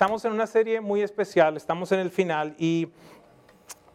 estamos 0.00 0.24
en 0.24 0.32
una 0.32 0.46
serie 0.46 0.80
muy 0.80 1.02
especial, 1.02 1.58
estamos 1.58 1.92
en 1.92 2.00
el 2.00 2.10
final 2.10 2.54
y 2.58 2.88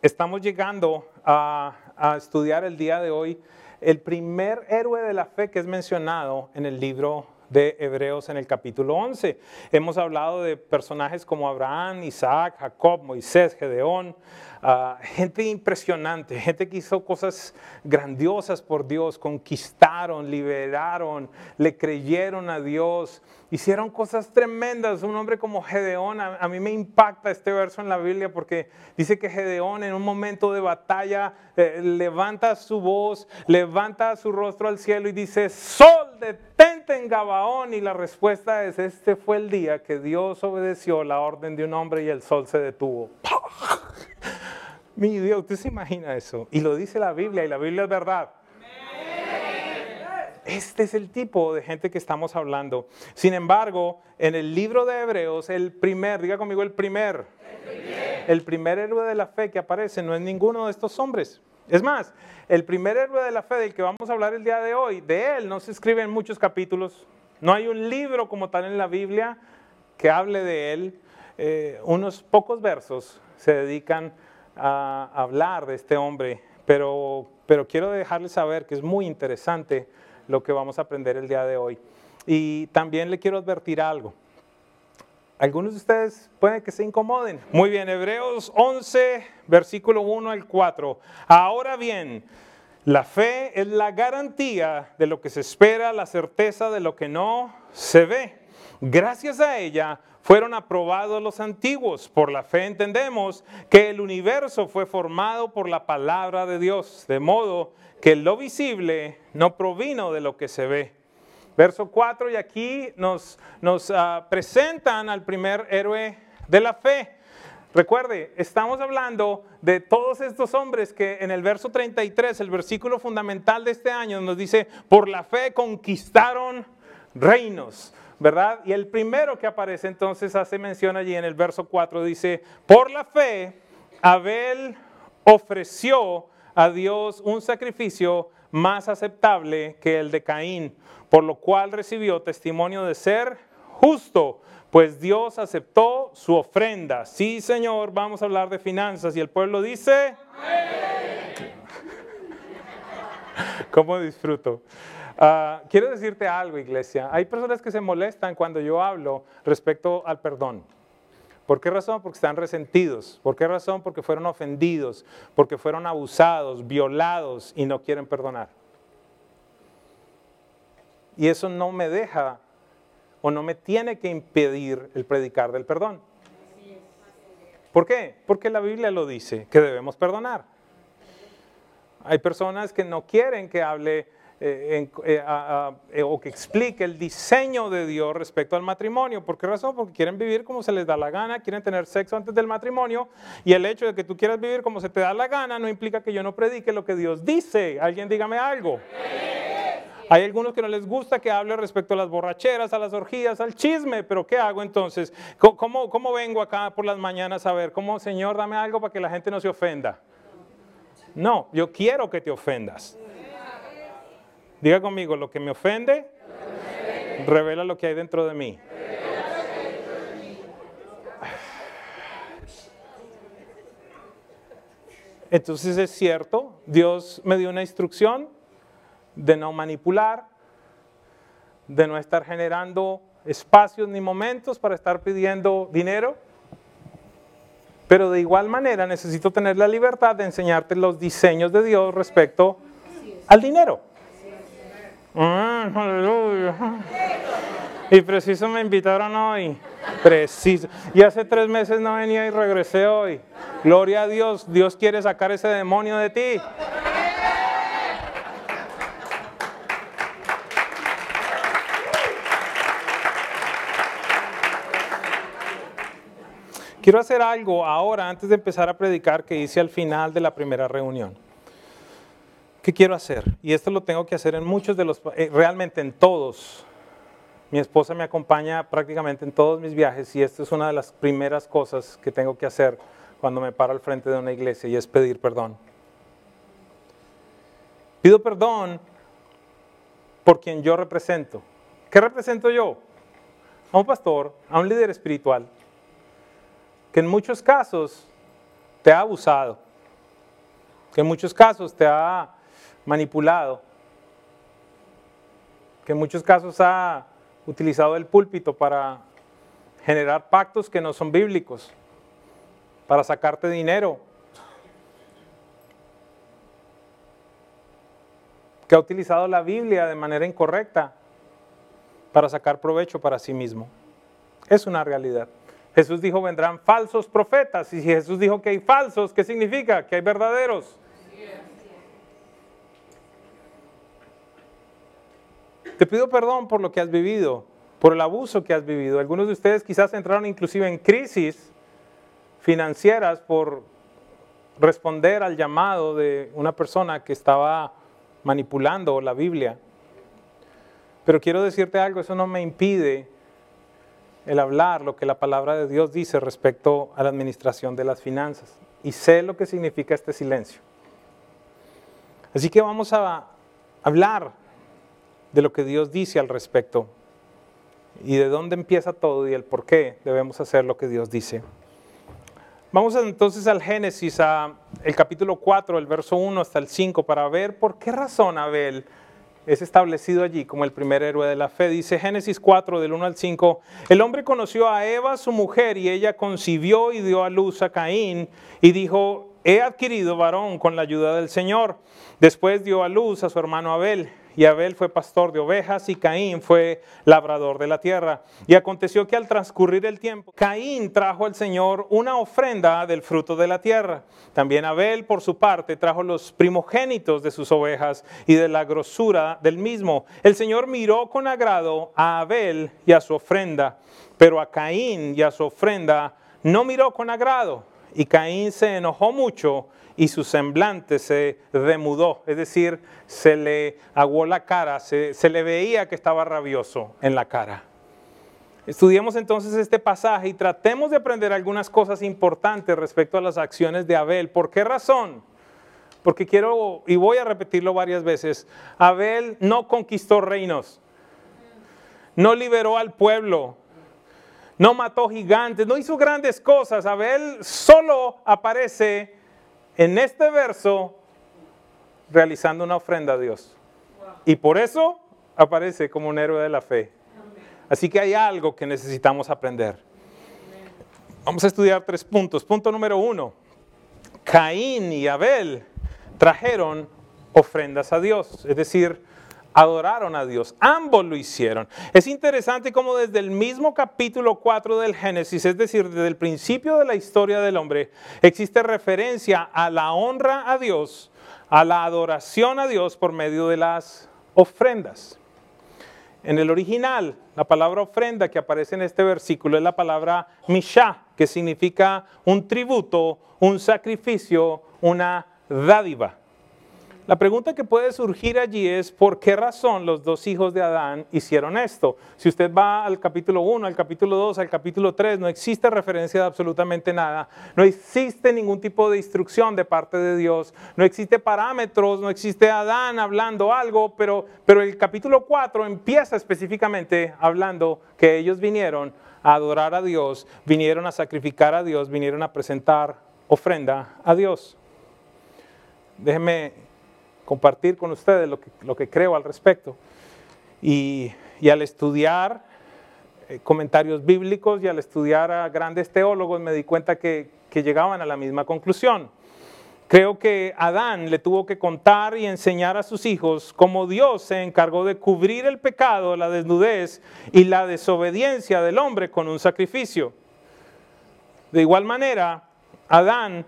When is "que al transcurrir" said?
399.07-399.85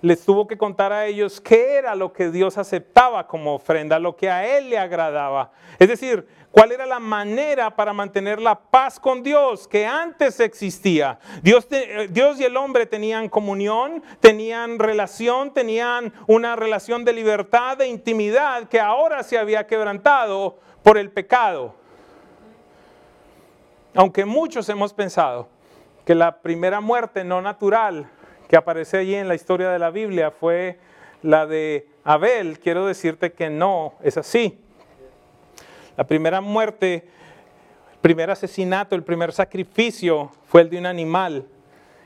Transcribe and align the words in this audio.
les 0.00 0.24
tuvo 0.24 0.46
que 0.46 0.56
contar 0.56 0.92
a 0.92 1.06
ellos 1.06 1.40
qué 1.40 1.76
era 1.76 1.94
lo 1.94 2.12
que 2.12 2.30
Dios 2.30 2.58
aceptaba 2.58 3.26
como 3.26 3.54
ofrenda, 3.54 3.98
lo 3.98 4.16
que 4.16 4.30
a 4.30 4.58
Él 4.58 4.70
le 4.70 4.78
agradaba. 4.78 5.50
Es 5.78 5.88
decir, 5.88 6.26
cuál 6.50 6.72
era 6.72 6.86
la 6.86 6.98
manera 6.98 7.74
para 7.74 7.92
mantener 7.92 8.40
la 8.40 8.58
paz 8.58 8.98
con 9.00 9.22
Dios 9.22 9.66
que 9.66 9.86
antes 9.86 10.40
existía. 10.40 11.18
Dios, 11.42 11.66
eh, 11.70 12.08
Dios 12.10 12.40
y 12.40 12.44
el 12.44 12.56
hombre 12.56 12.86
tenían 12.86 13.28
comunión, 13.28 14.02
tenían 14.20 14.78
relación, 14.78 15.52
tenían 15.52 16.12
una 16.26 16.56
relación 16.56 17.04
de 17.04 17.12
libertad, 17.12 17.76
de 17.76 17.88
intimidad 17.88 18.68
que 18.68 18.80
ahora 18.80 19.22
se 19.22 19.38
había 19.38 19.66
quebrantado 19.66 20.58
por 20.82 20.96
el 20.98 21.10
pecado. 21.10 21.74
Aunque 23.94 24.24
muchos 24.24 24.68
hemos 24.68 24.92
pensado 24.92 25.48
que 26.04 26.14
la 26.14 26.40
primera 26.40 26.80
muerte 26.80 27.24
no 27.24 27.42
natural 27.42 28.08
que 28.48 28.56
aparece 28.56 28.96
allí 28.96 29.14
en 29.14 29.28
la 29.28 29.34
historia 29.34 29.70
de 29.70 29.78
la 29.78 29.90
Biblia 29.90 30.30
fue 30.30 30.78
la 31.22 31.46
de 31.46 31.86
Abel, 32.04 32.58
quiero 32.58 32.86
decirte 32.86 33.32
que 33.32 33.50
no 33.50 33.94
es 34.02 34.16
así. 34.16 34.58
La 35.96 36.06
primera 36.06 36.40
muerte, 36.40 37.08
el 37.92 37.98
primer 38.00 38.30
asesinato, 38.30 38.94
el 38.94 39.02
primer 39.02 39.32
sacrificio 39.32 40.30
fue 40.46 40.62
el 40.62 40.70
de 40.70 40.78
un 40.78 40.86
animal. 40.86 41.46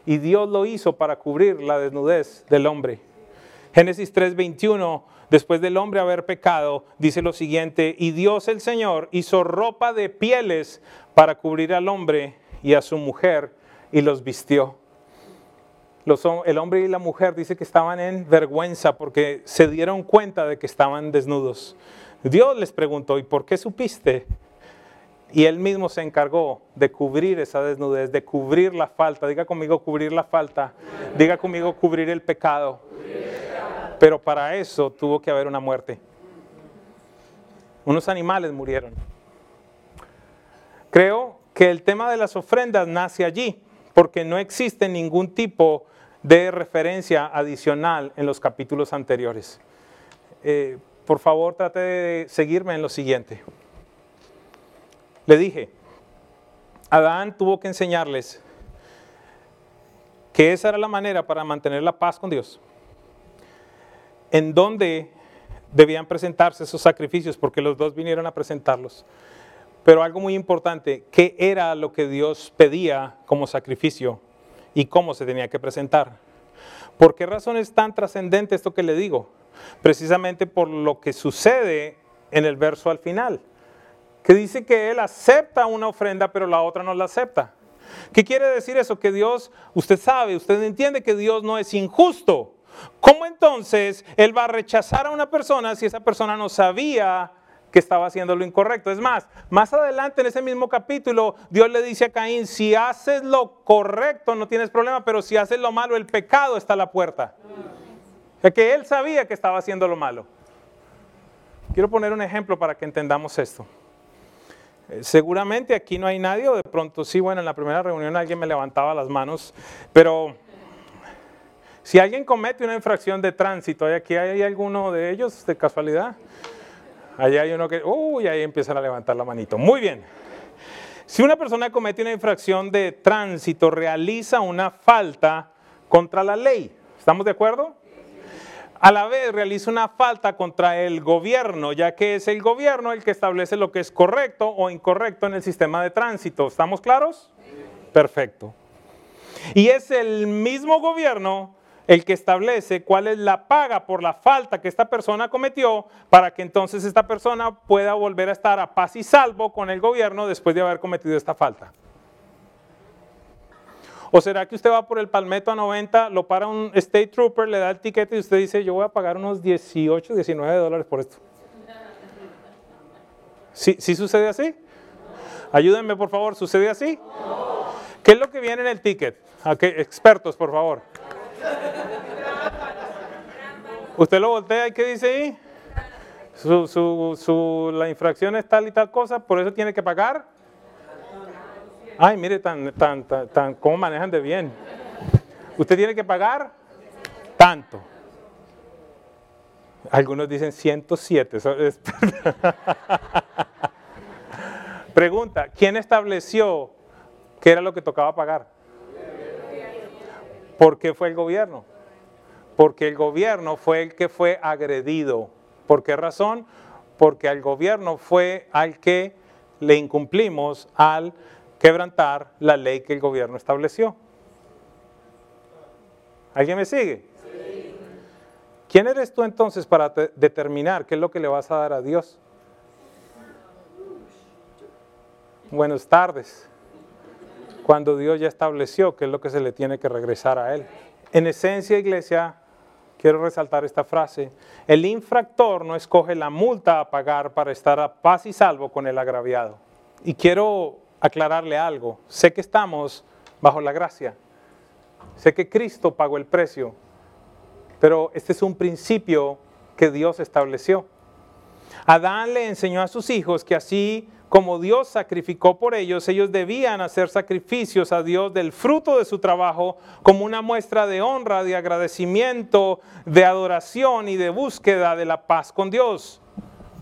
y 0.04 0.18
Dios 0.18 0.48
lo 0.48 0.66
hizo 0.66 0.96
para 0.96 1.16
cubrir 1.16 1.62
la 1.62 1.78
desnudez 1.78 2.44
del 2.50 2.66
hombre. 2.66 2.98
Génesis 3.72 4.12
3:21, 4.12 5.04
después 5.30 5.60
del 5.60 5.76
hombre 5.76 6.00
haber 6.00 6.26
pecado, 6.26 6.84
dice 6.98 7.22
lo 7.22 7.32
siguiente, 7.32 7.94
y 7.96 8.10
Dios 8.10 8.48
el 8.48 8.60
Señor 8.60 9.08
hizo 9.12 9.44
ropa 9.44 9.92
de 9.92 10.08
pieles 10.08 10.82
para 11.14 11.36
cubrir 11.36 11.72
al 11.72 11.86
hombre 11.86 12.34
y 12.64 12.74
a 12.74 12.82
su 12.82 12.98
mujer 12.98 13.54
y 13.92 14.00
los 14.00 14.24
vistió. 14.24 14.81
El 16.04 16.58
hombre 16.58 16.80
y 16.80 16.88
la 16.88 16.98
mujer 16.98 17.34
dice 17.34 17.56
que 17.56 17.64
estaban 17.64 18.00
en 18.00 18.28
vergüenza 18.28 18.96
porque 18.96 19.42
se 19.44 19.68
dieron 19.68 20.02
cuenta 20.02 20.46
de 20.46 20.58
que 20.58 20.66
estaban 20.66 21.12
desnudos. 21.12 21.76
Dios 22.22 22.56
les 22.58 22.72
preguntó, 22.72 23.18
¿y 23.18 23.22
por 23.22 23.44
qué 23.44 23.56
supiste? 23.56 24.26
Y 25.32 25.46
él 25.46 25.58
mismo 25.58 25.88
se 25.88 26.02
encargó 26.02 26.60
de 26.74 26.90
cubrir 26.90 27.40
esa 27.40 27.62
desnudez, 27.62 28.12
de 28.12 28.22
cubrir 28.22 28.74
la 28.74 28.86
falta. 28.86 29.26
Diga 29.26 29.44
conmigo 29.44 29.78
cubrir 29.78 30.12
la 30.12 30.24
falta. 30.24 30.72
Diga 31.16 31.38
conmigo 31.38 31.74
cubrir 31.74 32.10
el 32.10 32.20
pecado. 32.20 32.80
Pero 33.98 34.20
para 34.20 34.56
eso 34.56 34.90
tuvo 34.90 35.20
que 35.20 35.30
haber 35.30 35.46
una 35.46 35.60
muerte. 35.60 35.98
Unos 37.84 38.08
animales 38.08 38.52
murieron. 38.52 38.92
Creo 40.90 41.38
que 41.54 41.70
el 41.70 41.82
tema 41.82 42.10
de 42.10 42.18
las 42.18 42.36
ofrendas 42.36 42.86
nace 42.86 43.24
allí, 43.24 43.62
porque 43.94 44.24
no 44.24 44.38
existe 44.38 44.88
ningún 44.88 45.34
tipo 45.34 45.84
de 46.22 46.50
referencia 46.50 47.26
adicional 47.26 48.12
en 48.16 48.26
los 48.26 48.40
capítulos 48.40 48.92
anteriores. 48.92 49.60
Eh, 50.42 50.78
por 51.04 51.18
favor, 51.18 51.54
trate 51.54 51.80
de 51.80 52.28
seguirme 52.28 52.74
en 52.74 52.82
lo 52.82 52.88
siguiente. 52.88 53.42
Le 55.26 55.36
dije, 55.36 55.70
Adán 56.90 57.36
tuvo 57.36 57.58
que 57.58 57.68
enseñarles 57.68 58.42
que 60.32 60.52
esa 60.52 60.70
era 60.70 60.78
la 60.78 60.88
manera 60.88 61.26
para 61.26 61.44
mantener 61.44 61.82
la 61.82 61.98
paz 61.98 62.18
con 62.18 62.30
Dios. 62.30 62.60
En 64.30 64.54
dónde 64.54 65.10
debían 65.72 66.06
presentarse 66.06 66.64
esos 66.64 66.80
sacrificios, 66.80 67.36
porque 67.36 67.60
los 67.60 67.76
dos 67.76 67.94
vinieron 67.94 68.26
a 68.26 68.32
presentarlos. 68.32 69.04
Pero 69.84 70.02
algo 70.02 70.20
muy 70.20 70.34
importante, 70.34 71.04
¿qué 71.10 71.34
era 71.38 71.74
lo 71.74 71.92
que 71.92 72.06
Dios 72.06 72.52
pedía 72.56 73.16
como 73.26 73.46
sacrificio 73.46 74.20
y 74.74 74.86
cómo 74.86 75.14
se 75.14 75.26
tenía 75.26 75.48
que 75.48 75.58
presentar? 75.58 76.18
¿Por 76.98 77.14
qué 77.14 77.26
razón 77.26 77.56
es 77.56 77.72
tan 77.72 77.94
trascendente 77.94 78.54
esto 78.54 78.74
que 78.74 78.82
le 78.82 78.94
digo? 78.94 79.28
Precisamente 79.80 80.46
por 80.46 80.68
lo 80.68 81.00
que 81.00 81.12
sucede 81.12 81.96
en 82.30 82.44
el 82.44 82.56
verso 82.56 82.90
al 82.90 82.98
final 82.98 83.40
que 84.22 84.34
dice 84.34 84.64
que 84.64 84.90
él 84.90 85.00
acepta 85.00 85.66
una 85.66 85.88
ofrenda, 85.88 86.32
pero 86.32 86.46
la 86.46 86.62
otra 86.62 86.82
no 86.82 86.94
la 86.94 87.04
acepta. 87.04 87.54
¿Qué 88.12 88.24
quiere 88.24 88.46
decir 88.48 88.76
eso? 88.76 88.98
Que 88.98 89.12
Dios, 89.12 89.50
usted 89.74 89.98
sabe, 89.98 90.36
usted 90.36 90.62
entiende 90.62 91.02
que 91.02 91.14
Dios 91.14 91.42
no 91.42 91.58
es 91.58 91.74
injusto. 91.74 92.54
¿Cómo 93.00 93.26
entonces 93.26 94.04
Él 94.16 94.36
va 94.36 94.44
a 94.44 94.48
rechazar 94.48 95.06
a 95.06 95.10
una 95.10 95.28
persona 95.28 95.76
si 95.76 95.86
esa 95.86 96.00
persona 96.00 96.36
no 96.36 96.48
sabía 96.48 97.32
que 97.72 97.78
estaba 97.78 98.06
haciendo 98.06 98.36
lo 98.36 98.44
incorrecto? 98.44 98.92
Es 98.92 99.00
más, 99.00 99.26
más 99.50 99.72
adelante 99.72 100.20
en 100.20 100.28
ese 100.28 100.42
mismo 100.42 100.68
capítulo, 100.68 101.34
Dios 101.50 101.68
le 101.70 101.82
dice 101.82 102.04
a 102.04 102.12
Caín, 102.12 102.46
si 102.46 102.76
haces 102.76 103.24
lo 103.24 103.64
correcto 103.64 104.34
no 104.36 104.46
tienes 104.46 104.70
problema, 104.70 105.04
pero 105.04 105.22
si 105.22 105.36
haces 105.36 105.58
lo 105.58 105.72
malo, 105.72 105.96
el 105.96 106.06
pecado 106.06 106.56
está 106.56 106.74
a 106.74 106.76
la 106.76 106.92
puerta. 106.92 107.34
O 108.42 108.52
que 108.52 108.74
Él 108.74 108.86
sabía 108.86 109.26
que 109.26 109.34
estaba 109.34 109.58
haciendo 109.58 109.88
lo 109.88 109.96
malo. 109.96 110.26
Quiero 111.72 111.88
poner 111.88 112.12
un 112.12 112.20
ejemplo 112.20 112.58
para 112.58 112.76
que 112.76 112.84
entendamos 112.84 113.38
esto. 113.38 113.66
Eh, 114.90 115.02
seguramente 115.02 115.74
aquí 115.74 115.98
no 115.98 116.06
hay 116.06 116.18
nadie, 116.18 116.50
de 116.50 116.62
pronto 116.62 117.04
sí, 117.04 117.20
bueno, 117.20 117.40
en 117.40 117.46
la 117.46 117.54
primera 117.54 117.82
reunión 117.82 118.14
alguien 118.14 118.38
me 118.38 118.46
levantaba 118.46 118.92
las 118.94 119.08
manos, 119.08 119.54
pero 119.92 120.34
si 121.82 121.98
alguien 121.98 122.24
comete 122.24 122.64
una 122.64 122.74
infracción 122.74 123.22
de 123.22 123.32
tránsito, 123.32 123.86
¿hay 123.86 123.94
aquí 123.94 124.16
hay 124.16 124.42
alguno 124.42 124.92
de 124.92 125.10
ellos 125.10 125.46
de 125.46 125.56
casualidad? 125.56 126.14
Allí 127.18 127.36
hay 127.36 127.52
uno 127.52 127.68
que, 127.68 127.82
uy, 127.84 128.26
ahí 128.26 128.42
empiezan 128.42 128.76
a 128.76 128.80
levantar 128.80 129.16
la 129.16 129.24
manito. 129.24 129.58
Muy 129.58 129.80
bien. 129.80 130.02
Si 131.06 131.22
una 131.22 131.36
persona 131.36 131.70
comete 131.70 132.02
una 132.02 132.12
infracción 132.12 132.70
de 132.70 132.92
tránsito, 132.92 133.70
realiza 133.70 134.40
una 134.40 134.70
falta 134.70 135.50
contra 135.88 136.24
la 136.24 136.36
ley. 136.36 136.74
¿Estamos 136.98 137.24
de 137.24 137.32
acuerdo? 137.32 137.74
a 138.82 138.90
la 138.90 139.06
vez 139.06 139.30
realiza 139.30 139.70
una 139.70 139.88
falta 139.88 140.36
contra 140.36 140.82
el 140.82 141.00
gobierno, 141.02 141.72
ya 141.72 141.94
que 141.94 142.16
es 142.16 142.26
el 142.26 142.42
gobierno 142.42 142.90
el 142.90 143.04
que 143.04 143.12
establece 143.12 143.56
lo 143.56 143.70
que 143.70 143.78
es 143.78 143.92
correcto 143.92 144.48
o 144.48 144.70
incorrecto 144.70 145.26
en 145.26 145.34
el 145.34 145.42
sistema 145.44 145.84
de 145.84 145.90
tránsito. 145.90 146.48
¿Estamos 146.48 146.80
claros? 146.80 147.30
Perfecto. 147.92 148.52
Y 149.54 149.68
es 149.68 149.92
el 149.92 150.26
mismo 150.26 150.80
gobierno 150.80 151.54
el 151.92 152.06
que 152.06 152.14
establece 152.14 152.84
cuál 152.84 153.06
es 153.06 153.18
la 153.18 153.46
paga 153.46 153.84
por 153.84 154.02
la 154.02 154.14
falta 154.14 154.62
que 154.62 154.68
esta 154.68 154.88
persona 154.88 155.28
cometió 155.28 155.84
para 156.08 156.32
que 156.32 156.40
entonces 156.40 156.84
esta 156.84 157.06
persona 157.06 157.54
pueda 157.54 157.92
volver 157.92 158.30
a 158.30 158.32
estar 158.32 158.58
a 158.58 158.74
paz 158.74 158.96
y 158.96 159.02
salvo 159.02 159.52
con 159.52 159.68
el 159.68 159.78
gobierno 159.78 160.26
después 160.26 160.54
de 160.54 160.62
haber 160.62 160.80
cometido 160.80 161.14
esta 161.18 161.34
falta. 161.34 161.70
¿O 164.10 164.22
será 164.22 164.48
que 164.48 164.54
usted 164.54 164.70
va 164.70 164.88
por 164.88 164.98
el 164.98 165.10
Palmetto 165.10 165.50
a 165.50 165.54
90, 165.54 166.08
lo 166.08 166.26
para 166.26 166.46
un 166.46 166.70
State 166.74 167.08
Trooper, 167.08 167.46
le 167.46 167.58
da 167.58 167.68
el 167.70 167.80
ticket 167.80 168.10
y 168.14 168.18
usted 168.18 168.38
dice, 168.38 168.64
yo 168.64 168.72
voy 168.72 168.84
a 168.84 168.88
pagar 168.88 169.18
unos 169.18 169.42
18, 169.42 170.14
19 170.14 170.56
dólares 170.56 170.86
por 170.86 171.00
esto? 171.00 171.18
¿Sí, 173.52 173.76
¿Sí 173.78 173.94
sucede 173.94 174.28
así? 174.28 174.54
Ayúdenme, 175.52 175.94
por 175.94 176.08
favor, 176.08 176.36
¿sucede 176.36 176.70
así? 176.70 176.98
¿Qué 178.02 178.12
es 178.12 178.18
lo 178.18 178.30
que 178.30 178.40
viene 178.40 178.62
en 178.62 178.68
el 178.68 178.80
ticket? 178.80 179.20
Expertos, 179.44 180.36
por 180.36 180.50
favor. 180.52 180.80
Usted 184.02 184.18
lo 184.18 184.30
voltea 184.30 184.66
y 184.66 184.72
¿qué 184.72 184.84
dice 184.84 185.06
ahí? 185.06 185.38
Su, 186.34 186.66
su, 186.66 187.16
su, 187.16 187.70
la 187.72 187.88
infracción 187.88 188.34
es 188.34 188.48
tal 188.48 188.66
y 188.66 188.72
tal 188.72 188.90
cosa, 188.90 189.20
por 189.20 189.38
eso 189.38 189.52
tiene 189.52 189.72
que 189.72 189.80
pagar 189.80 190.26
Ay, 191.98 192.16
mire, 192.16 192.40
tan, 192.40 192.72
tan, 192.72 193.04
tan, 193.04 193.54
cómo 193.54 193.76
manejan 193.76 194.10
de 194.10 194.20
bien. 194.20 194.52
Usted 195.56 195.76
tiene 195.76 195.94
que 195.94 196.02
pagar 196.02 196.50
tanto. 197.36 197.80
Algunos 199.88 200.28
dicen 200.28 200.50
107. 200.50 201.38
Pregunta, 204.94 205.46
¿quién 205.48 205.76
estableció 205.76 206.72
qué 207.40 207.52
era 207.52 207.60
lo 207.60 207.72
que 207.72 207.82
tocaba 207.82 208.16
pagar? 208.16 208.48
¿Por 210.58 210.80
qué 210.80 210.94
fue 210.94 211.06
el 211.06 211.14
gobierno? 211.14 211.71
Porque 212.62 212.86
el 212.86 212.94
gobierno 212.94 213.56
fue 213.56 213.82
el 213.82 213.96
que 213.96 214.08
fue 214.08 214.38
agredido. 214.40 215.30
¿Por 215.66 215.82
qué 215.82 215.96
razón? 215.96 216.46
Porque 216.96 217.28
al 217.28 217.42
gobierno 217.42 217.96
fue 217.96 218.48
al 218.52 218.78
que 218.78 219.16
le 219.58 219.74
incumplimos 219.74 220.68
al 220.76 221.12
quebrantar 221.58 222.30
la 222.38 222.56
ley 222.56 222.82
que 222.82 222.92
el 222.92 223.00
gobierno 223.00 223.36
estableció. 223.36 223.96
¿Alguien 226.34 226.56
me 226.56 226.64
sigue? 226.64 227.04
¿Quién 228.68 228.86
eres 228.86 229.12
tú 229.12 229.24
entonces 229.24 229.66
para 229.66 229.88
determinar 230.14 230.86
qué 230.86 230.94
es 230.94 231.00
lo 231.00 231.10
que 231.10 231.18
le 231.18 231.26
vas 231.26 231.50
a 231.50 231.56
dar 231.56 231.72
a 231.72 231.82
Dios? 231.82 232.16
Buenas 235.50 235.88
tardes. 235.88 236.48
Cuando 237.66 237.96
Dios 237.96 238.20
ya 238.20 238.28
estableció 238.28 238.94
qué 238.94 239.06
es 239.06 239.10
lo 239.10 239.20
que 239.20 239.30
se 239.30 239.40
le 239.40 239.50
tiene 239.50 239.80
que 239.80 239.88
regresar 239.88 240.38
a 240.38 240.54
Él. 240.54 240.64
En 241.12 241.26
esencia, 241.26 241.76
iglesia, 241.76 242.36
quiero 243.02 243.20
resaltar 243.20 243.64
esta 243.64 243.82
frase. 243.82 244.30
El 244.64 244.86
infractor 244.86 245.64
no 245.64 245.74
escoge 245.74 246.14
la 246.14 246.30
multa 246.30 246.78
a 246.78 246.88
pagar 246.88 247.34
para 247.34 247.50
estar 247.50 247.80
a 247.80 247.92
paz 247.92 248.26
y 248.26 248.32
salvo 248.32 248.68
con 248.68 248.86
el 248.86 248.96
agraviado. 248.96 249.58
Y 250.04 250.14
quiero 250.14 250.78
aclararle 251.00 251.58
algo. 251.58 251.98
Sé 252.06 252.32
que 252.32 252.40
estamos 252.40 253.04
bajo 253.40 253.60
la 253.60 253.72
gracia. 253.72 254.14
Sé 255.16 255.34
que 255.34 255.48
Cristo 255.48 255.96
pagó 255.96 256.16
el 256.16 256.26
precio. 256.26 256.76
Pero 257.80 258.12
este 258.14 258.34
es 258.34 258.40
un 258.40 258.54
principio 258.54 259.36
que 259.76 259.90
Dios 259.90 260.20
estableció. 260.20 260.86
Adán 261.86 262.32
le 262.32 262.46
enseñó 262.46 262.82
a 262.82 262.86
sus 262.86 263.10
hijos 263.10 263.42
que 263.42 263.56
así 263.56 264.08
como 264.32 264.58
Dios 264.58 264.88
sacrificó 264.88 265.58
por 265.58 265.74
ellos, 265.74 266.08
ellos 266.08 266.32
debían 266.32 266.80
hacer 266.80 267.10
sacrificios 267.10 267.92
a 267.92 268.02
Dios 268.02 268.32
del 268.32 268.50
fruto 268.50 268.96
de 268.96 269.04
su 269.04 269.18
trabajo 269.18 269.76
como 270.02 270.24
una 270.24 270.40
muestra 270.40 270.86
de 270.86 271.02
honra, 271.02 271.44
de 271.44 271.54
agradecimiento, 271.54 272.80
de 273.04 273.26
adoración 273.26 274.08
y 274.08 274.16
de 274.16 274.30
búsqueda 274.30 274.96
de 274.96 275.04
la 275.04 275.26
paz 275.26 275.52
con 275.52 275.68
Dios. 275.68 276.22